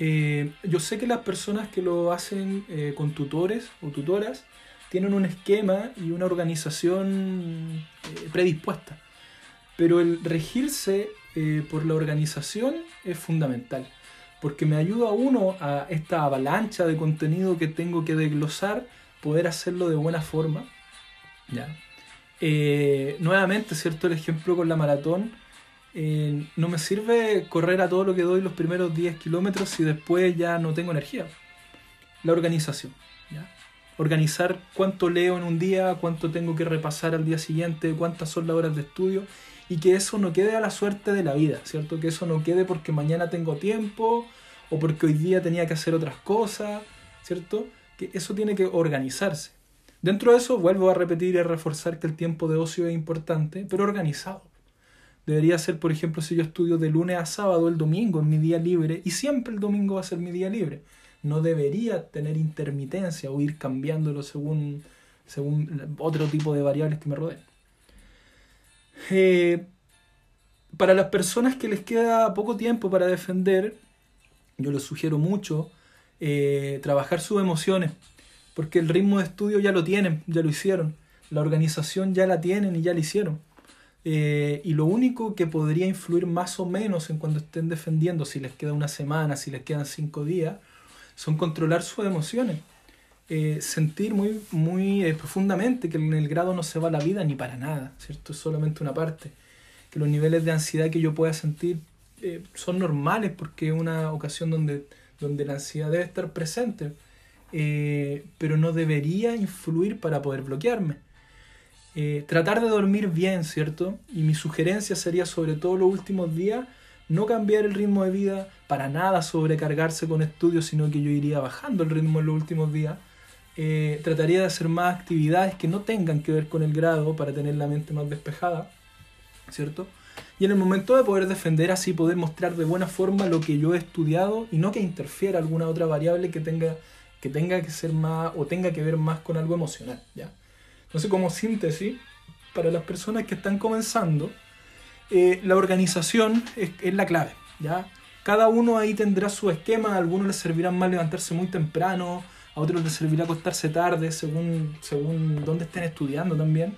Eh, 0.00 0.50
yo 0.64 0.80
sé 0.80 0.98
que 0.98 1.06
las 1.06 1.18
personas 1.18 1.68
que 1.68 1.82
lo 1.82 2.10
hacen 2.10 2.64
eh, 2.68 2.94
con 2.96 3.12
tutores 3.12 3.68
o 3.80 3.90
tutoras 3.90 4.44
tienen 4.90 5.14
un 5.14 5.24
esquema 5.24 5.90
y 5.96 6.10
una 6.10 6.26
organización 6.26 7.86
predispuesta, 8.32 8.98
pero 9.76 10.00
el 10.00 10.22
regirse 10.24 11.08
eh, 11.36 11.62
por 11.70 11.84
la 11.84 11.94
organización 11.94 12.74
es 13.04 13.18
fundamental, 13.18 13.86
porque 14.40 14.66
me 14.66 14.76
ayuda 14.76 15.10
uno 15.10 15.56
a 15.60 15.86
esta 15.90 16.24
avalancha 16.24 16.86
de 16.86 16.96
contenido 16.96 17.58
que 17.58 17.68
tengo 17.68 18.04
que 18.04 18.14
desglosar, 18.14 18.86
poder 19.20 19.46
hacerlo 19.46 19.88
de 19.88 19.96
buena 19.96 20.22
forma. 20.22 20.64
¿ya? 21.50 21.68
Eh, 22.40 23.16
nuevamente, 23.20 23.74
¿cierto? 23.74 24.06
El 24.06 24.14
ejemplo 24.14 24.56
con 24.56 24.68
la 24.68 24.76
maratón. 24.76 25.32
Eh, 25.94 26.44
no 26.56 26.68
me 26.68 26.78
sirve 26.78 27.46
correr 27.48 27.80
a 27.80 27.88
todo 27.88 28.04
lo 28.04 28.14
que 28.14 28.22
doy 28.22 28.40
los 28.40 28.52
primeros 28.52 28.94
10 28.94 29.16
kilómetros 29.18 29.70
si 29.70 29.84
después 29.84 30.36
ya 30.36 30.58
no 30.58 30.74
tengo 30.74 30.92
energía. 30.92 31.26
La 32.22 32.32
organización. 32.32 32.92
Organizar 33.98 34.58
cuánto 34.74 35.10
leo 35.10 35.36
en 35.36 35.44
un 35.44 35.58
día, 35.58 35.96
cuánto 36.00 36.30
tengo 36.30 36.56
que 36.56 36.64
repasar 36.64 37.14
al 37.14 37.24
día 37.24 37.36
siguiente, 37.36 37.92
cuántas 37.92 38.30
son 38.30 38.46
las 38.46 38.56
horas 38.56 38.74
de 38.74 38.82
estudio 38.82 39.24
y 39.68 39.78
que 39.78 39.94
eso 39.94 40.18
no 40.18 40.32
quede 40.32 40.56
a 40.56 40.60
la 40.60 40.70
suerte 40.70 41.12
de 41.12 41.22
la 41.22 41.34
vida, 41.34 41.60
¿cierto? 41.64 42.00
Que 42.00 42.08
eso 42.08 42.24
no 42.24 42.42
quede 42.42 42.64
porque 42.64 42.92
mañana 42.92 43.28
tengo 43.28 43.56
tiempo 43.56 44.26
o 44.70 44.78
porque 44.78 45.06
hoy 45.06 45.12
día 45.12 45.42
tenía 45.42 45.66
que 45.66 45.74
hacer 45.74 45.94
otras 45.94 46.16
cosas, 46.16 46.82
¿cierto? 47.22 47.66
Que 47.98 48.10
eso 48.14 48.34
tiene 48.34 48.54
que 48.54 48.66
organizarse. 48.66 49.50
Dentro 50.00 50.32
de 50.32 50.38
eso 50.38 50.58
vuelvo 50.58 50.90
a 50.90 50.94
repetir 50.94 51.34
y 51.34 51.38
a 51.38 51.42
reforzar 51.42 51.98
que 51.98 52.06
el 52.06 52.14
tiempo 52.14 52.48
de 52.48 52.56
ocio 52.56 52.86
es 52.86 52.94
importante, 52.94 53.66
pero 53.68 53.84
organizado. 53.84 54.42
Debería 55.26 55.58
ser, 55.58 55.78
por 55.78 55.92
ejemplo, 55.92 56.22
si 56.22 56.36
yo 56.36 56.42
estudio 56.42 56.78
de 56.78 56.88
lunes 56.88 57.18
a 57.18 57.26
sábado, 57.26 57.68
el 57.68 57.76
domingo 57.76 58.20
es 58.20 58.26
mi 58.26 58.38
día 58.38 58.58
libre 58.58 59.02
y 59.04 59.10
siempre 59.10 59.52
el 59.52 59.60
domingo 59.60 59.96
va 59.96 60.00
a 60.00 60.04
ser 60.04 60.18
mi 60.18 60.30
día 60.30 60.48
libre. 60.48 60.82
No 61.22 61.40
debería 61.42 62.08
tener 62.08 62.36
intermitencia 62.36 63.30
o 63.30 63.40
ir 63.40 63.58
cambiándolo 63.58 64.22
según, 64.22 64.82
según 65.26 65.96
otro 65.98 66.26
tipo 66.26 66.54
de 66.54 66.62
variables 66.62 66.98
que 66.98 67.08
me 67.08 67.16
rodeen. 67.16 67.40
Eh, 69.10 69.66
para 70.76 70.94
las 70.94 71.06
personas 71.06 71.56
que 71.56 71.68
les 71.68 71.80
queda 71.80 72.32
poco 72.34 72.56
tiempo 72.56 72.90
para 72.90 73.06
defender, 73.06 73.76
yo 74.58 74.70
les 74.70 74.82
sugiero 74.82 75.18
mucho 75.18 75.70
eh, 76.20 76.80
trabajar 76.82 77.20
sus 77.20 77.40
emociones, 77.40 77.92
porque 78.54 78.78
el 78.78 78.88
ritmo 78.88 79.18
de 79.18 79.24
estudio 79.24 79.60
ya 79.60 79.72
lo 79.72 79.84
tienen, 79.84 80.22
ya 80.26 80.42
lo 80.42 80.48
hicieron, 80.48 80.94
la 81.30 81.40
organización 81.40 82.14
ya 82.14 82.26
la 82.26 82.40
tienen 82.40 82.76
y 82.76 82.82
ya 82.82 82.92
la 82.92 83.00
hicieron. 83.00 83.40
Eh, 84.04 84.62
y 84.64 84.74
lo 84.74 84.84
único 84.84 85.34
que 85.34 85.46
podría 85.46 85.86
influir 85.86 86.26
más 86.26 86.60
o 86.60 86.66
menos 86.66 87.10
en 87.10 87.18
cuando 87.18 87.40
estén 87.40 87.68
defendiendo, 87.68 88.24
si 88.24 88.40
les 88.40 88.52
queda 88.52 88.72
una 88.72 88.88
semana, 88.88 89.36
si 89.36 89.50
les 89.50 89.62
quedan 89.62 89.86
cinco 89.86 90.24
días, 90.24 90.56
son 91.18 91.36
controlar 91.36 91.82
sus 91.82 92.06
emociones. 92.06 92.58
Eh, 93.28 93.58
sentir 93.60 94.14
muy, 94.14 94.40
muy 94.52 95.04
eh, 95.04 95.14
profundamente 95.14 95.88
que 95.88 95.96
en 95.96 96.14
el 96.14 96.28
grado 96.28 96.54
no 96.54 96.62
se 96.62 96.78
va 96.78 96.92
la 96.92 97.00
vida 97.00 97.24
ni 97.24 97.34
para 97.34 97.56
nada, 97.56 97.92
¿cierto? 97.98 98.32
Es 98.32 98.38
solamente 98.38 98.84
una 98.84 98.94
parte. 98.94 99.32
Que 99.90 99.98
los 99.98 100.06
niveles 100.06 100.44
de 100.44 100.52
ansiedad 100.52 100.90
que 100.90 101.00
yo 101.00 101.14
pueda 101.16 101.32
sentir 101.32 101.78
eh, 102.22 102.44
son 102.54 102.78
normales 102.78 103.32
porque 103.36 103.66
es 103.66 103.72
una 103.72 104.12
ocasión 104.12 104.50
donde, 104.50 104.86
donde 105.18 105.44
la 105.44 105.54
ansiedad 105.54 105.90
debe 105.90 106.04
estar 106.04 106.32
presente, 106.32 106.92
pero 108.38 108.56
no 108.56 108.72
debería 108.72 109.34
influir 109.34 109.98
para 109.98 110.22
poder 110.22 110.42
bloquearme. 110.42 110.98
tratar 112.26 112.60
de 112.60 112.68
dormir 112.68 113.08
bien, 113.08 113.42
¿cierto? 113.42 113.98
Y 114.14 114.20
mi 114.22 114.34
sugerencia 114.34 114.94
sería 114.94 115.26
sobre 115.26 115.54
todo 115.54 115.76
los 115.76 115.90
últimos 115.90 116.36
días 116.36 116.68
no 117.08 117.26
cambiar 117.26 117.64
el 117.64 117.74
ritmo 117.74 118.04
de 118.04 118.10
vida, 118.10 118.48
para 118.66 118.88
nada 118.88 119.22
sobrecargarse 119.22 120.06
con 120.06 120.22
estudios, 120.22 120.66
sino 120.66 120.90
que 120.90 121.02
yo 121.02 121.10
iría 121.10 121.40
bajando 121.40 121.82
el 121.84 121.90
ritmo 121.90 122.20
en 122.20 122.26
los 122.26 122.34
últimos 122.34 122.72
días 122.72 122.96
eh, 123.60 124.00
trataría 124.04 124.38
de 124.38 124.46
hacer 124.46 124.68
más 124.68 124.94
actividades 125.00 125.56
que 125.56 125.66
no 125.66 125.80
tengan 125.80 126.22
que 126.22 126.30
ver 126.30 126.48
con 126.48 126.62
el 126.62 126.72
grado 126.72 127.16
para 127.16 127.32
tener 127.32 127.56
la 127.56 127.66
mente 127.66 127.92
más 127.92 128.08
despejada, 128.08 128.70
¿cierto? 129.50 129.88
Y 130.38 130.44
en 130.44 130.52
el 130.52 130.56
momento 130.56 130.96
de 130.96 131.02
poder 131.02 131.26
defender 131.26 131.72
así, 131.72 131.92
poder 131.92 132.16
mostrar 132.16 132.54
de 132.54 132.64
buena 132.64 132.86
forma 132.86 133.26
lo 133.26 133.40
que 133.40 133.58
yo 133.58 133.74
he 133.74 133.78
estudiado 133.78 134.46
y 134.52 134.58
no 134.58 134.70
que 134.70 134.78
interfiera 134.78 135.40
alguna 135.40 135.66
otra 135.66 135.86
variable 135.86 136.30
que 136.30 136.38
tenga 136.38 136.76
que, 137.20 137.30
tenga 137.30 137.60
que 137.60 137.72
ser 137.72 137.92
más 137.92 138.30
o 138.36 138.46
tenga 138.46 138.70
que 138.70 138.80
ver 138.80 138.96
más 138.96 139.18
con 139.20 139.36
algo 139.36 139.54
emocional, 139.54 140.00
¿ya? 140.14 140.30
Entonces, 140.86 141.10
como 141.10 141.28
síntesis, 141.28 141.98
para 142.54 142.70
las 142.70 142.84
personas 142.84 143.26
que 143.26 143.34
están 143.34 143.58
comenzando, 143.58 144.30
eh, 145.10 145.40
la 145.42 145.56
organización 145.56 146.44
es, 146.56 146.70
la 146.94 147.06
clave, 147.06 147.32
¿ya? 147.60 147.86
Cada 148.22 148.48
uno 148.48 148.76
ahí 148.76 148.92
tendrá 148.92 149.30
su 149.30 149.50
esquema, 149.50 149.94
a 149.94 149.96
algunos 149.96 150.26
les 150.26 150.36
servirán 150.36 150.78
más 150.78 150.90
levantarse 150.90 151.32
muy 151.32 151.46
temprano, 151.46 152.22
a 152.54 152.60
otros 152.60 152.82
les 152.84 152.92
servirá 152.92 153.24
acostarse 153.24 153.70
tarde 153.70 154.12
según, 154.12 154.76
según 154.82 155.44
dónde 155.46 155.64
estén 155.64 155.84
estudiando 155.84 156.36
también, 156.36 156.76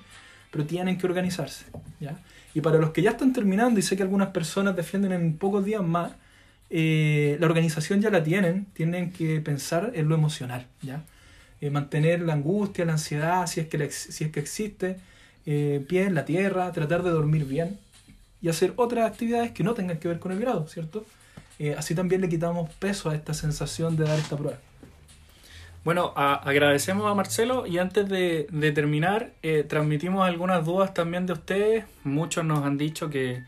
pero 0.52 0.64
tienen 0.64 0.96
que 0.96 1.06
organizarse. 1.06 1.64
¿ya? 1.98 2.20
Y 2.54 2.60
para 2.60 2.78
los 2.78 2.90
que 2.90 3.02
ya 3.02 3.10
están 3.10 3.32
terminando, 3.32 3.80
y 3.80 3.82
sé 3.82 3.96
que 3.96 4.04
algunas 4.04 4.28
personas 4.28 4.76
defienden 4.76 5.12
en 5.12 5.38
pocos 5.38 5.64
días 5.64 5.82
más, 5.82 6.12
eh, 6.70 7.36
la 7.40 7.46
organización 7.46 8.00
ya 8.00 8.10
la 8.10 8.22
tienen, 8.22 8.66
tienen 8.72 9.10
que 9.10 9.40
pensar 9.40 9.90
en 9.94 10.08
lo 10.08 10.14
emocional, 10.14 10.68
¿ya? 10.82 11.02
Eh, 11.60 11.70
mantener 11.70 12.20
la 12.20 12.34
angustia, 12.34 12.84
la 12.84 12.92
ansiedad, 12.92 13.46
si 13.48 13.58
es 13.60 13.66
que, 13.66 13.90
si 13.90 14.24
es 14.24 14.30
que 14.30 14.38
existe, 14.38 14.98
eh, 15.46 15.84
pie 15.88 16.04
en 16.04 16.14
la 16.14 16.24
tierra, 16.24 16.70
tratar 16.70 17.02
de 17.02 17.10
dormir 17.10 17.44
bien 17.44 17.80
y 18.42 18.48
hacer 18.48 18.72
otras 18.76 19.10
actividades 19.10 19.52
que 19.52 19.64
no 19.64 19.74
tengan 19.74 19.98
que 19.98 20.08
ver 20.08 20.18
con 20.18 20.32
el 20.32 20.40
grado, 20.40 20.66
¿cierto? 20.68 21.04
así 21.76 21.94
también 21.94 22.22
le 22.22 22.28
quitamos 22.30 22.70
peso 22.76 23.10
a 23.10 23.14
esta 23.14 23.34
sensación 23.34 23.94
de 23.94 24.04
dar 24.04 24.18
esta 24.18 24.34
prueba. 24.34 24.56
Bueno, 25.82 26.12
agradecemos 26.14 27.10
a 27.10 27.14
Marcelo 27.14 27.66
y 27.66 27.78
antes 27.78 28.06
de, 28.06 28.72
terminar, 28.74 29.32
eh, 29.42 29.64
transmitimos 29.66 30.28
algunas 30.28 30.62
dudas 30.66 30.92
también 30.92 31.24
de 31.24 31.32
ustedes. 31.32 31.84
Muchos 32.04 32.44
nos 32.44 32.64
han 32.66 32.76
dicho 32.76 33.08
que, 33.08 33.44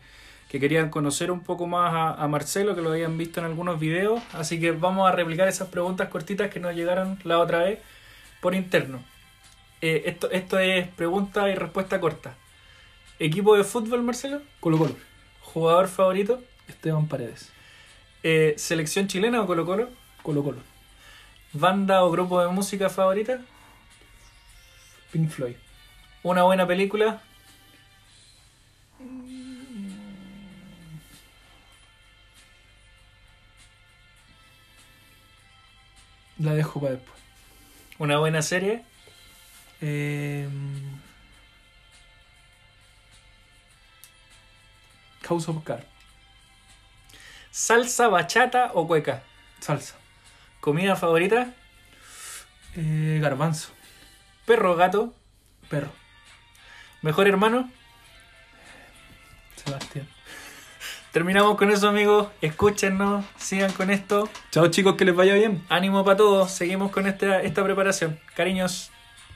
querían 0.49 0.89
conocer 0.89 1.29
un 1.31 1.41
poco 1.41 1.67
más 1.67 2.15
a, 2.17 2.27
Marcelo, 2.27 2.75
que 2.75 2.81
lo 2.81 2.91
habían 2.91 3.17
visto 3.19 3.39
en 3.39 3.45
algunos 3.45 3.79
videos. 3.79 4.21
Así 4.33 4.59
que 4.59 4.71
vamos 4.71 5.07
a 5.07 5.11
replicar 5.11 5.47
esas 5.47 5.67
preguntas 5.67 6.09
cortitas 6.09 6.49
que 6.49 6.59
nos 6.59 6.75
llegaron 6.75 7.19
la 7.23 7.37
otra 7.37 7.59
vez 7.59 7.79
por 8.41 8.55
interno. 8.55 9.03
Eh, 9.81 10.03
esto, 10.05 10.31
esto 10.31 10.57
es 10.57 10.87
pregunta 10.87 11.49
y 11.49 11.55
respuesta 11.55 11.99
corta. 11.99 12.35
¿Equipo 13.23 13.55
de 13.55 13.63
fútbol, 13.63 14.03
Marcelo? 14.03 14.41
Colo 14.59 14.77
Colo. 14.77 14.97
¿Jugador 15.39 15.87
favorito? 15.87 16.43
Esteban 16.67 17.07
Paredes. 17.07 17.53
Eh, 18.21 18.53
¿Selección 18.57 19.07
chilena 19.07 19.41
o 19.41 19.47
Colo 19.47 19.65
Colo? 19.65 19.89
Colo 20.21 20.43
Colo. 20.43 20.61
¿Banda 21.53 22.03
o 22.03 22.11
grupo 22.11 22.41
de 22.41 22.49
música 22.49 22.89
favorita? 22.89 23.39
Pink 25.13 25.29
Floyd. 25.29 25.55
¿Una 26.21 26.43
buena 26.43 26.67
película? 26.67 27.21
La 36.39 36.55
dejo 36.55 36.81
para 36.81 36.95
después. 36.95 37.17
¿Una 37.99 38.19
buena 38.19 38.41
serie? 38.41 38.83
Eh... 39.79 40.49
House 45.27 45.49
of 45.49 45.63
Cards. 45.63 45.85
¿Salsa, 47.51 48.07
bachata 48.07 48.71
o 48.73 48.87
cueca? 48.87 49.23
Salsa. 49.59 49.95
¿Comida 50.59 50.95
favorita? 50.95 51.53
Eh, 52.75 53.19
garbanzo. 53.21 53.69
¿Perro 54.45 54.73
o 54.73 54.75
gato? 54.75 55.13
Perro. 55.69 55.91
¿Mejor 57.01 57.27
hermano? 57.27 57.69
Sebastián. 59.63 60.07
Terminamos 61.11 61.57
con 61.57 61.69
eso, 61.69 61.89
amigos. 61.89 62.29
Escúchenos, 62.41 63.23
sigan 63.37 63.71
con 63.73 63.91
esto. 63.91 64.29
Chao 64.49 64.67
chicos, 64.67 64.95
que 64.95 65.05
les 65.05 65.15
vaya 65.15 65.35
bien. 65.35 65.63
Ánimo 65.69 66.03
para 66.03 66.17
todos. 66.17 66.51
Seguimos 66.51 66.91
con 66.91 67.05
esta, 67.05 67.41
esta 67.41 67.63
preparación. 67.63 68.19
Cariños. 68.35 68.89